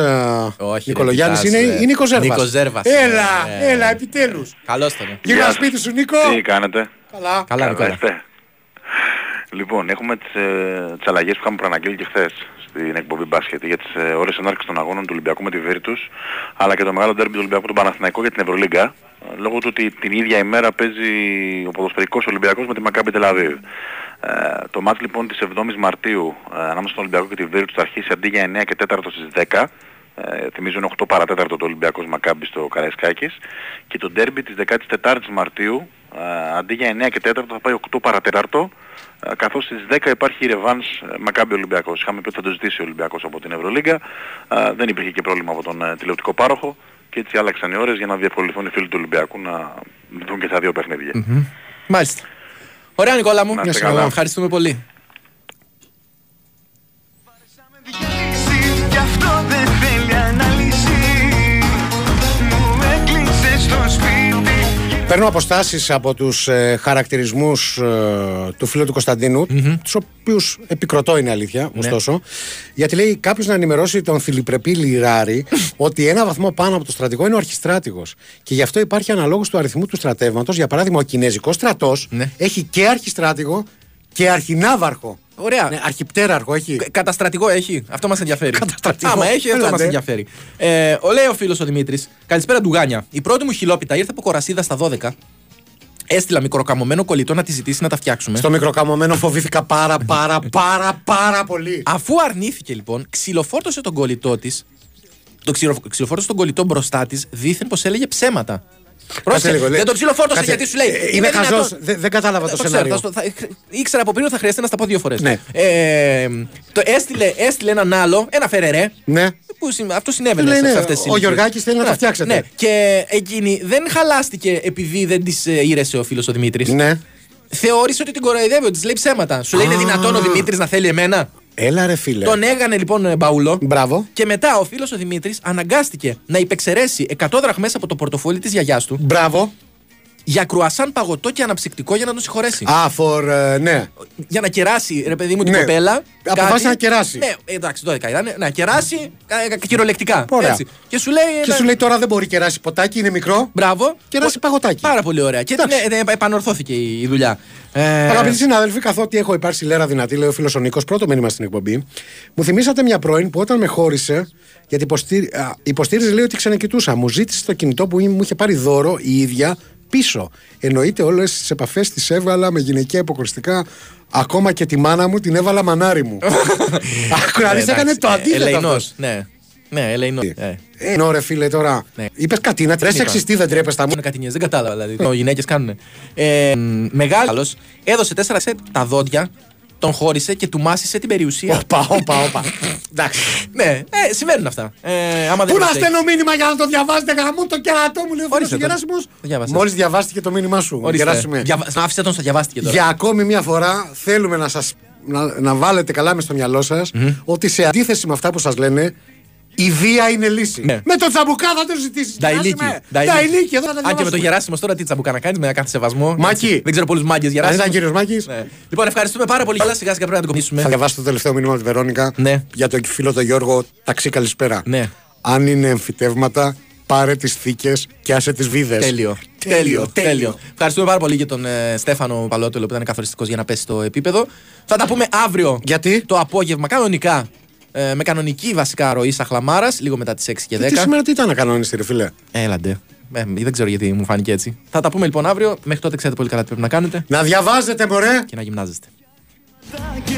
Όχι, 0.58 0.90
Νικολογιάννης 0.90 1.42
ρε, 1.42 1.48
είναι 1.48 1.58
κοιτάς, 1.60 1.80
ή 1.80 1.84
ε, 1.84 1.86
Νίκο 1.86 2.06
Ζέρβα. 2.08 2.24
Νίκος 2.26 2.48
Ζέρβας. 2.50 2.84
Έλα, 2.86 3.28
Ε, 3.62 3.72
έλα, 3.72 3.92
επιτέλους. 3.92 4.56
Καλώς 4.66 4.96
τον. 4.98 5.08
Γύρω 5.24 5.52
σπίτι 5.52 5.80
σου, 5.80 5.92
Νίκο. 5.92 6.18
Τι 6.36 6.42
κάνετε; 6.42 6.90
Καλά. 7.12 7.44
Καλά, 7.48 7.70
Νικόλα. 7.70 7.90
είστε. 7.94 8.22
Λοιπόν, 9.52 9.89
έχουμε 9.89 10.16
τις, 10.18 10.34
ε, 10.34 10.95
τις 10.97 11.08
αλλαγές 11.08 11.34
που 11.34 11.39
είχαμε 11.41 11.56
προαναγγείλει 11.56 11.95
και 11.95 12.04
χθες 12.04 12.34
στην 12.68 12.95
εκπομπή 12.95 13.26
μπάσκετ 13.26 13.66
για 13.66 13.78
τις 13.78 13.95
ε, 13.95 14.14
ώρες 14.14 14.38
ενάρξης 14.38 14.66
των 14.66 14.78
αγώνων 14.78 15.02
του 15.02 15.10
Ολυμπιακού 15.12 15.43
με 15.43 15.50
τη 15.50 15.60
Βίρτους 15.60 16.10
αλλά 16.58 16.76
και 16.76 16.84
το 16.84 16.93
μεγάλο 16.93 17.14
ντέρμπι 17.14 17.32
του 17.32 17.39
Ολυμπιακού 17.39 17.68
του 17.68 17.74
Παναθηναϊκού 17.74 18.22
για 18.22 18.32
την 18.32 18.41
Ευρωλίγκα 18.41 18.84
ε, 18.84 19.36
λόγω 19.38 19.58
του 19.58 19.68
ότι 19.70 19.91
την 19.91 20.12
ίδια 20.12 20.38
ημέρα 20.38 20.72
παίζει 20.72 21.12
ο 21.68 21.72
ποδοσφαιρικός 21.72 22.26
Ολυμπιακός 22.26 22.68
με 22.68 22.74
τη 22.74 22.82
Μακάμπι 22.82 23.12
Τελαβίβ. 23.12 23.58
Ε, 24.20 24.30
το 24.72 24.82
μάτς 24.82 25.00
λοιπόν 25.02 25.28
της 25.28 25.39
7ης 25.41 25.76
Μαρτίου 25.78 26.36
ε, 26.54 26.60
ανάμεσα 26.60 26.88
στον 26.88 27.00
Ολυμπιακό 27.00 27.28
και 27.28 27.36
τη 27.36 27.45
Βίρτους 27.45 27.76
θα 27.76 27.82
αρχίσει 27.82 28.10
αντί 28.12 28.28
για 28.28 28.45
9 28.45 28.64
και 28.66 28.76
4 28.88 28.97
στις 29.12 29.45
10 29.50 29.66
ε, 30.16 30.50
θυμίζω 30.54 30.78
είναι 30.78 30.88
8 30.97 31.04
παρατέταρτο 31.08 31.58
το 31.58 31.66
Ολυμπιακός 31.66 32.06
Μακάμπι 32.06 32.45
στο 32.45 32.68
Καραϊσκάκης 32.68 33.38
και 33.88 33.97
το 33.97 34.10
ντέρμπι 34.10 34.43
της 34.43 34.56
14ης 35.02 35.30
Μαρτίου 35.32 35.78
ε, 35.78 35.99
αντί 36.57 36.74
για 36.74 36.95
9 37.05 37.10
και 37.10 37.20
4 37.24 37.43
θα 37.47 37.60
πάει 37.60 37.76
8 37.91 37.97
παρατέταρτο 38.01 38.70
ε, 39.20 39.36
καθώς 39.36 39.64
στις 39.64 39.86
10 39.89 40.10
υπάρχει 40.10 40.38
η 40.39 40.47
Ρεβάνς 40.47 40.88
ε, 40.88 41.16
Μακάμπι 41.20 41.53
Ολυμπιακός. 41.53 42.01
Είχαμε 42.01 42.22
πει 42.22 42.28
ότι 42.28 42.38
θα 42.38 42.43
το 42.43 42.49
ζητήσει 42.49 42.82
ο 42.82 42.84
Ολυμπιακός 42.84 43.24
από 43.24 43.39
την 43.39 43.51
Ευρωλίγκα. 43.51 43.99
Ε, 44.47 44.72
δεν 44.72 44.88
υπήρχε 44.88 45.12
και 45.12 45.22
πρόβλημα 45.22 45.51
από 45.51 45.64
τον 45.64 45.82
ε, 45.82 45.95
τηλεοπτικό 45.95 46.34
πάροχο 46.34 46.76
και 47.10 47.20
έτσι 47.20 47.38
άλλαξαν 47.38 47.72
οι 47.72 47.78
ώρες 47.78 47.97
για 47.97 48.05
να 48.05 48.16
διευκολυνθούν 48.16 48.66
οι 48.66 48.70
φίλοι 48.70 48.88
του 48.88 48.95
Ολυμπιακού 48.97 49.39
να 49.39 49.74
δουν 50.28 50.39
και 50.39 50.47
τα 50.47 50.60
δύο 50.60 50.72
παιχνίδια. 50.72 51.12
Μάλιστα. 51.88 52.28
Ωραία, 52.95 53.16
Νικόλα 53.16 53.45
μου. 53.45 53.55
Να 53.55 53.62
είστε 53.66 53.86
καλά. 53.86 54.03
Ευχαριστούμε 54.03 54.47
πολύ. 54.47 54.86
Παίρνω 65.10 65.28
αποστάσεις 65.28 65.89
από 65.91 66.14
τους 66.14 66.47
ε, 66.47 66.78
χαρακτηρισμούς 66.82 67.80
του 68.57 68.66
φίλου 68.66 68.86
του 68.86 68.91
κωνσταντινου 68.91 69.45
τους 69.84 69.95
οποίους 69.95 70.60
επικροτώ 70.68 71.18
είναι 71.18 71.30
αλήθεια, 71.30 71.72
ωστόσο. 71.78 72.22
Γιατί 72.74 72.95
λέει 72.95 73.16
κάποιος 73.16 73.47
να 73.47 73.53
ενημερώσει 73.53 74.01
τον 74.01 74.20
Φιλιππρεπή 74.20 74.76
Λιράρη 74.76 75.45
ότι 75.78 76.07
ένα 76.07 76.26
βαθμό 76.26 76.51
πάνω 76.51 76.76
από 76.76 76.86
το 76.86 76.91
στρατηγό 76.91 77.26
είναι 77.26 77.34
ο 77.36 77.38
αρχιστράτηγος. 77.38 78.16
Και 78.43 78.53
γι' 78.53 78.62
αυτό 78.62 78.80
υπάρχει 78.80 79.12
αναλόγως 79.12 79.49
του 79.49 79.57
αριθμού 79.57 79.86
του 79.86 79.95
στρατεύματος. 79.95 80.55
Για 80.55 80.68
παράδειγμα, 80.68 80.99
ο 80.99 81.03
Κινέζικος 81.03 81.55
στρατός 81.55 82.07
Ναι. 82.10 82.32
έχει 82.38 82.64
και 82.64 82.88
αρχιστράτηγο 82.88 83.64
και 84.14 84.30
αρχινάβαρχο. 84.30 85.20
Ωραία. 85.42 85.70
Ναι, 85.70 85.80
αρχιπτέραρχο 85.84 86.54
έχει. 86.54 86.76
Κα- 86.76 86.90
Καταστρατηγό 86.92 87.50
έχει. 87.50 87.84
Αυτό 87.90 88.08
μας 88.08 88.20
ενδιαφέρει. 88.20 88.52
Καταστρατηγό. 88.52 89.12
Άμα 89.12 89.26
έχει, 89.28 89.46
αυτό 89.48 89.56
Έλατε. 89.56 89.72
μας 89.72 89.82
ενδιαφέρει. 89.82 90.28
Ε, 90.58 90.98
ο 91.02 91.12
λέει 91.12 91.26
ο 91.26 91.34
φίλος 91.34 91.60
ο 91.60 91.66
Δημήτρης. 91.66 92.10
Καλησπέρα, 92.26 92.62
Ντουγάνια. 92.62 93.06
Η 93.10 93.22
πρώτη 93.22 93.44
μου 93.46 93.52
χιλόπιτα 93.52 93.96
ήρθε 93.96 94.10
από 94.12 94.22
κορασίδα 94.22 94.62
στα 94.62 94.76
12. 94.80 95.10
Έστειλα 96.08 96.42
μικροκαμωμένο 96.42 97.06
κολλητό 97.06 97.34
να 97.34 97.44
τη 97.44 97.52
ζητήσει 97.52 97.84
να 97.84 97.90
τα 97.90 97.96
φτιάξουμε. 97.98 98.38
Στο 98.38 98.50
μικροκαμωμένο 98.50 99.16
φοβήθηκα 99.16 99.64
πάρα 99.64 99.98
πάρα 99.98 100.40
πάρα 100.52 101.02
πάρα 101.04 101.44
πολύ. 101.44 101.84
Αφού 101.86 102.14
αρνήθηκε 102.30 102.74
λοιπόν, 102.74 103.06
ξυλοφόρτωσε 103.10 103.82
τον 103.82 103.94
κολλητό 103.94 104.38
τη. 104.38 104.50
Το 105.44 105.52
ξυλο- 105.52 105.88
ξυλοφόρτωσε 105.90 106.28
τον 106.28 106.36
κολλητό 106.38 106.64
μπροστά 106.64 107.06
της, 107.06 107.26
δίθεν 107.30 107.68
πως 107.68 107.86
έλεγε 107.86 108.08
ψέματα. 108.08 108.64
Πρόσεχε, 109.24 109.51
λίγο, 109.51 109.68
λέει. 109.68 109.78
δεν 109.78 109.86
το 109.86 109.93
ξυλοφόρτωσε 109.93 110.39
Κάτσε, 110.39 110.55
γιατί 110.55 110.70
σου 110.72 110.78
λέει. 110.78 110.88
ε, 110.88 110.91
είναι 110.91 111.10
είμαι 111.18 111.30
δυνατόν- 111.30 111.51
χαζός, 111.57 111.76
δεν- 111.80 111.99
δεν 111.99 112.10
κατάλαβα 112.10 112.47
το 112.49 112.53
ξέρω, 112.53 112.70
σενάριο. 112.70 112.91
θα 112.91 112.97
στο- 112.97 113.12
θα- 113.12 113.24
ήξερα 113.70 114.01
από 114.01 114.12
πριν 114.12 114.24
ότι 114.24 114.34
θα 114.34 114.39
χρειαστεί 114.39 114.62
να 114.62 114.68
στα 114.68 114.76
πω 114.76 114.86
δύο 114.86 114.99
φορές. 114.99 115.22
Ναι. 115.22 115.39
Ε, 115.51 116.28
το 116.72 116.82
έστειλε, 116.86 117.34
έστειλε 117.38 117.72
έναν 117.72 117.93
άλλο, 117.93 118.28
ένα 118.30 118.47
φερερέ. 118.47 118.91
Ναι. 119.05 119.28
Που 119.60 119.72
συ- 119.72 119.91
αυτό 119.91 120.12
συνέβαινε 120.12 120.47
Λέει, 120.49 120.57
σε 120.57 120.64
ναι, 120.64 120.70
αυτές 120.72 120.86
τις 120.86 120.97
ο 120.97 121.01
ηλικίες. 121.03 121.20
Γιωργάκης 121.20 121.64
θέλει 121.64 121.78
να 121.78 121.84
τα 121.84 121.89
Ναι, 121.89 121.95
φτιάξετε. 121.95 122.34
Ναι. 122.34 122.41
Και 122.55 123.05
εκείνη 123.10 123.62
δεν 123.64 123.84
χαλάστηκε 123.89 124.60
επειδή 124.64 125.05
δεν 125.05 125.24
τη 125.24 125.36
ήρεσε 125.68 125.97
ο 125.97 126.03
φίλος 126.03 126.28
ο 126.28 126.32
Δημήτρης. 126.32 126.68
Ναι. 126.70 126.99
Θεώρησε 127.49 128.01
ότι 128.01 128.12
την 128.12 128.22
κοροϊδεύει, 128.22 128.64
ότι 128.64 128.72
της 128.72 128.84
λέει 128.84 128.93
ψέματα. 128.93 129.43
Σου 129.43 129.57
λέει 129.57 129.66
είναι 129.66 129.76
Α. 129.76 129.78
δυνατόν 129.78 130.16
ο 130.16 130.22
Δημήτρης 130.22 130.57
να 130.57 130.66
θέλει 130.66 130.88
εμένα. 130.88 131.30
Έλα 131.62 131.86
ρε 131.86 131.95
φίλε. 131.95 132.26
Τον 132.26 132.43
έγανε 132.43 132.78
λοιπόν 132.78 133.05
ε, 133.05 133.16
μπαούλο. 133.16 133.57
Μπράβο. 133.62 134.07
Και 134.14 134.26
μετά 134.26 134.57
ο 134.57 134.64
φίλος 134.64 134.91
ο 134.91 134.97
Δημήτρης 134.97 135.39
αναγκάστηκε 135.43 136.18
να 136.26 136.38
υπεξαιρέσει 136.38 137.05
100 137.20 137.28
δραχμές 137.41 137.76
από 137.76 137.88
το 137.88 137.95
πορτοφόλι 137.95 138.39
της 138.39 138.51
γιαγιάς 138.51 138.86
του 138.86 138.97
Μπράβο. 138.99 139.51
Για 140.30 140.44
κρουασάν 140.44 140.92
παγωτό 140.92 141.32
και 141.32 141.44
αναψυκτικό 141.44 141.96
για 141.96 142.06
να 142.06 142.12
τον 142.12 142.22
συγχωρέσει. 142.22 142.66
Α, 142.68 142.92
for, 142.98 143.24
ε, 143.28 143.58
ναι. 143.58 143.88
Για 144.28 144.42
να 144.42 144.48
κεράσει, 144.48 145.04
ρε 145.08 145.16
παιδί 145.16 145.36
μου, 145.36 145.44
την 145.44 145.52
Ναι. 145.54 145.60
κοπέλα. 145.60 146.02
Αποφάσισε 146.26 146.68
να 146.68 146.76
κεράσει. 146.76 147.18
Ναι, 147.18 147.34
εντάξει, 147.46 147.84
12 147.88 147.96
ήταν. 148.10 148.28
Να 148.38 148.50
κεράσει 148.50 149.12
ε, 149.50 149.54
ε, 149.54 149.58
κυριολεκτικά. 149.58 150.26
Ωραία. 150.30 150.50
Έτσι. 150.50 150.68
Και 150.88 150.98
σου 150.98 151.12
λέει. 151.12 151.24
Και 151.44 151.52
ε, 151.52 151.56
σου 151.56 151.64
λέει 151.64 151.76
τώρα 151.76 151.98
δεν 152.00 152.08
μπορεί 152.08 152.28
κεράσει 152.28 152.60
ποτάκι, 152.60 153.00
είναι 153.00 153.10
μικρό. 153.10 153.50
Μπράβο. 153.54 153.96
Κεράσει 154.10 154.38
Ο- 154.38 154.40
παγωτάκι. 154.40 154.82
Πάρα 154.82 155.02
πολύ 155.02 155.22
ωραία. 155.22 155.44
Και 155.44 155.54
Εντάξει. 155.54 155.88
ναι, 155.88 155.96
ε, 155.96 156.04
επανορθώθηκε 156.12 156.74
η 156.74 157.02
η 157.02 157.08
δουλειά. 157.08 157.40
Ε, 157.74 158.10
Αγαπητοί 158.10 158.36
συνάδελφοι, 158.36 158.80
καθότι 158.80 159.18
έχω 159.18 159.34
υπάρξει 159.34 159.66
λέρα 159.66 159.88
δυνατή, 159.88 160.16
λέει 160.16 160.28
ο 160.28 160.32
φίλος 160.32 160.56
ο 160.56 160.60
Νίκος, 160.60 160.84
πρώτο 160.84 161.08
μήνυμα 161.08 161.30
στην 161.30 161.46
εκπομπή, 161.46 161.84
μου 162.34 162.44
θυμήσατε 162.44 162.84
μια 162.84 163.00
πρώην 163.00 163.30
που 163.30 163.40
όταν 163.40 163.58
με 163.58 163.66
χώρισε, 163.68 164.28
γιατί 164.68 164.84
υποστήρι... 164.84 165.26
α, 165.34 165.56
υποστήριζε 165.64 166.12
λέει 166.12 166.24
ότι 166.24 166.36
ξενεκοιτούσα, 166.38 166.96
μου 166.96 167.10
ζήτησε 167.10 167.46
το 167.46 167.54
κινητό 167.54 167.88
που 167.88 168.00
μου 168.00 168.22
είχε 168.22 168.36
πάρει 168.36 168.56
δώρο 168.56 168.98
η 169.02 169.20
ίδια 169.20 169.58
πίσω. 169.90 170.32
Εννοείται 170.60 171.04
όλες 171.04 171.38
τις 171.38 171.52
επαφές 171.52 171.90
τις 171.90 172.10
έβαλα 172.10 172.52
με 172.52 172.60
γυναικεία 172.60 173.00
υποκριστικά. 173.00 173.66
Ακόμα 174.12 174.52
και 174.52 174.66
τη 174.66 174.78
μάνα 174.78 175.08
μου 175.08 175.20
την 175.20 175.36
έβαλα 175.36 175.64
μανάρι 175.64 176.04
μου. 176.04 176.18
Άκουρα, 177.28 177.56
ε, 177.56 177.62
έκανε 177.62 177.80
εντάξει, 177.82 177.98
το 177.98 178.08
ε, 178.08 178.14
αντίθετο. 178.14 178.44
ελεηνός, 178.44 178.76
αυτός. 178.76 178.94
Ναι. 178.98 179.28
Ναι, 179.70 179.92
ελεηνό. 179.92 180.22
Ε. 180.36 180.56
Ε, 180.78 180.96
νο, 180.96 181.12
ρε 181.12 181.22
φίλε 181.22 181.48
τώρα. 181.48 181.86
Ναι. 181.96 182.06
Είπες 182.14 182.40
κάτι 182.42 182.66
να 182.66 182.78
τρέσει 182.78 182.96
είπα. 182.96 183.04
εξιστή, 183.04 183.36
δεν 183.36 183.50
τρέπεσαι 183.50 183.82
μου. 183.82 183.90
Είναι 183.92 184.02
κατηνιές, 184.02 184.32
δεν 184.32 184.42
κατάλαβα 184.42 184.86
δηλαδή. 184.86 185.14
Οι 185.14 185.18
γυναίκες 185.18 185.46
κάνουν. 185.46 185.78
Ε, 186.14 186.54
Μεγάλος 186.92 187.56
έδωσε 187.84 188.14
4 188.28 188.36
σετ 188.40 188.58
τα 188.72 188.86
δόντια 188.86 189.30
τον 189.80 189.92
χώρισε 189.94 190.34
και 190.34 190.48
του 190.48 190.60
μάσησε 190.62 191.00
την 191.00 191.10
περιουσία. 191.10 191.60
Όπα, 191.64 191.88
όπα, 191.90 192.24
όπα. 192.24 192.44
Εντάξει. 192.92 193.20
ναι, 193.52 193.64
ε, 193.64 194.14
συμβαίνουν 194.14 194.48
αυτά. 194.48 194.74
Ε, 194.82 194.92
άμα 195.30 195.46
δεν 195.46 195.54
Πού 195.54 195.60
να 195.60 195.66
προσέχεις. 195.66 195.76
στέλνω 195.76 196.02
μήνυμα 196.06 196.34
για 196.36 196.46
να 196.46 196.56
το 196.56 196.68
διαβάζετε 196.68 197.14
γαμού 197.14 197.48
το 197.48 197.62
κερατό 197.62 198.02
μου, 198.08 198.14
λέει 198.16 198.26
ο 198.26 198.36
φίλος 198.36 198.52
Ορίστε 198.52 198.56
ο 198.56 198.58
το. 198.58 198.66
Γεράσιμος. 198.66 199.04
Το 199.04 199.28
διάβασα. 199.28 199.54
Μόλις 199.54 199.74
διαβάστηκε 199.74 200.22
το 200.22 200.32
μήνυμά 200.32 200.62
σου. 200.62 200.80
Ορίστε. 200.84 201.06
Γεράσιμε. 201.06 201.42
Διαβα- 201.42 201.66
Άφησε 201.76 202.02
τον 202.02 202.14
στο 202.14 202.22
διαβάστηκε 202.22 202.60
τώρα. 202.60 202.72
Για 202.74 202.86
ακόμη 202.88 203.24
μια 203.24 203.42
φορά 203.42 203.90
θέλουμε 203.94 204.38
να 204.38 204.48
σας 204.48 204.74
να, 205.06 205.40
να 205.40 205.54
βάλετε 205.56 205.92
καλά 205.92 206.16
μες 206.16 206.24
στο 206.24 206.34
μυαλό 206.34 206.62
σας 206.62 206.92
ότι 207.26 207.48
σε 207.48 207.66
αντίθεση 207.66 208.08
με 208.08 208.14
αυτά 208.14 208.30
που 208.30 208.40
σας 208.40 208.58
λένε 208.58 208.96
η 209.64 209.72
βία 209.72 210.10
είναι 210.10 210.30
λύση. 210.30 210.62
Ναι. 210.66 210.82
Με 210.86 210.95
τον 210.95 211.10
τσαμπουκά 211.10 211.47
θα 211.57 211.66
το 211.66 211.74
ζητήσεις. 211.82 212.18
Νταϊλίκη. 212.20 212.47
Γεράσιμε. 212.47 212.82
Νταϊλίκη. 212.93 213.16
Νταϊλίκη, 213.16 213.55
εδώ 213.55 213.68
θα 213.68 213.74
τα 213.74 213.80
Αν 213.80 213.84
και 213.84 213.89
με 213.89 213.93
τον 213.93 213.95
διαβάσουμε. 214.03 214.22
Γεράσιμος 214.28 214.60
τώρα 214.60 214.76
τι 214.76 214.84
τσαμπουκά 214.84 215.12
να 215.12 215.20
κάνει 215.20 215.39
με 215.39 215.51
κάθε 215.51 215.70
σεβασμό. 215.70 216.16
Μάκη. 216.18 216.45
Έτσι. 216.45 216.62
Δεν 216.64 216.72
ξέρω 216.72 216.86
πολλούς 216.86 217.03
μάγκες 217.03 217.28
Αν 217.28 217.34
Γεράσιμο. 217.34 217.60
ήταν 217.60 217.72
κύριος 217.74 217.91
Μάκης, 217.91 218.28
Ναι. 218.28 218.45
Λοιπόν, 218.70 218.88
ευχαριστούμε 218.88 219.26
πάρα 219.26 219.45
πολύ. 219.45 219.62
Όλα 219.62 219.74
σιγά 219.74 219.93
σιγά 219.93 220.05
πρέπει 220.05 220.22
να 220.22 220.28
το 220.28 220.34
κομίσουμε. 220.34 220.62
θα 220.62 220.68
διαβάσω 220.68 220.95
το 220.95 221.01
τελευταίο 221.01 221.34
μήνυμα 221.34 221.51
από 221.53 221.62
τη 221.62 221.68
Βερόνικα 221.68 222.14
Ναι. 222.16 222.43
για 222.53 222.68
τον 222.68 222.86
φίλο 222.86 223.14
τον 223.14 223.24
Γιώργο. 223.24 223.64
Ταξί 223.84 224.10
καλησπέρα. 224.10 224.62
Ναι. 224.66 224.89
Αν 225.22 225.47
είναι 225.47 225.68
εμφυτεύματα, 225.68 226.55
πάρε 226.86 227.16
τις 227.16 227.34
θήκες 227.36 227.88
και 228.01 228.14
άσε 228.14 228.34
τις 228.34 228.47
βίδες. 228.47 228.86
Τέλειο. 228.86 229.18
Τέλειο. 229.45 229.88
Τέλειο. 229.93 230.36
Ευχαριστούμε 230.53 230.86
πάρα 230.86 230.99
πολύ 230.99 231.18
και 231.18 231.26
τον 231.26 231.45
ε, 231.45 231.76
Στέφανο 231.78 232.28
Παλότελο 232.30 232.66
που 232.66 232.74
ήταν 232.74 232.86
καθοριστικός 232.86 233.28
για 233.28 233.38
να 233.38 233.45
πέσει 233.45 233.62
στο 233.62 233.82
επίπεδο. 233.82 234.26
Θα 234.66 234.76
τα 234.76 234.88
πούμε 234.88 235.05
αύριο 235.26 235.60
Γιατί; 235.64 236.03
το 236.05 236.20
απόγευμα 236.20 236.68
κανονικά. 236.68 237.28
Ε, 237.72 237.93
με 237.93 238.03
κανονική 238.03 238.53
βασικά 238.53 238.93
ροή 238.93 239.11
Σαχλαμάρα, 239.11 239.67
λίγο 239.80 239.97
μετά 239.97 240.13
τις 240.13 240.26
6 240.30 240.34
και 240.47 240.57
10. 240.57 240.67
Τι 240.67 240.78
σήμερα 240.78 241.01
τι 241.01 241.11
ήταν 241.11 241.28
να 241.28 241.34
κανόνισε, 241.34 241.76
ρε 241.76 241.84
φίλε; 241.84 242.09
Έλαντε. 242.32 242.80
Ε, 243.13 243.24
δεν 243.28 243.51
ξέρω 243.51 243.70
γιατί 243.70 243.93
μου 243.93 244.05
φάνηκε 244.05 244.32
έτσι. 244.32 244.57
Θα 244.70 244.80
τα 244.82 244.89
πούμε 244.89 245.05
λοιπόν 245.05 245.26
αύριο. 245.26 245.57
Μέχρι 245.63 245.82
τότε 245.82 245.95
ξέρετε 245.95 246.15
πολύ 246.17 246.30
καλά 246.30 246.41
τι 246.41 246.47
πρέπει 246.47 246.61
να 246.61 246.67
κάνετε 246.67 247.03
Να 247.07 247.24
διαβάζετε, 247.24 247.88
μωρέ. 247.88 248.24
και 248.26 248.36
να 248.36 248.41
γυμνάζεστε. 248.41 248.88
και 250.05 250.17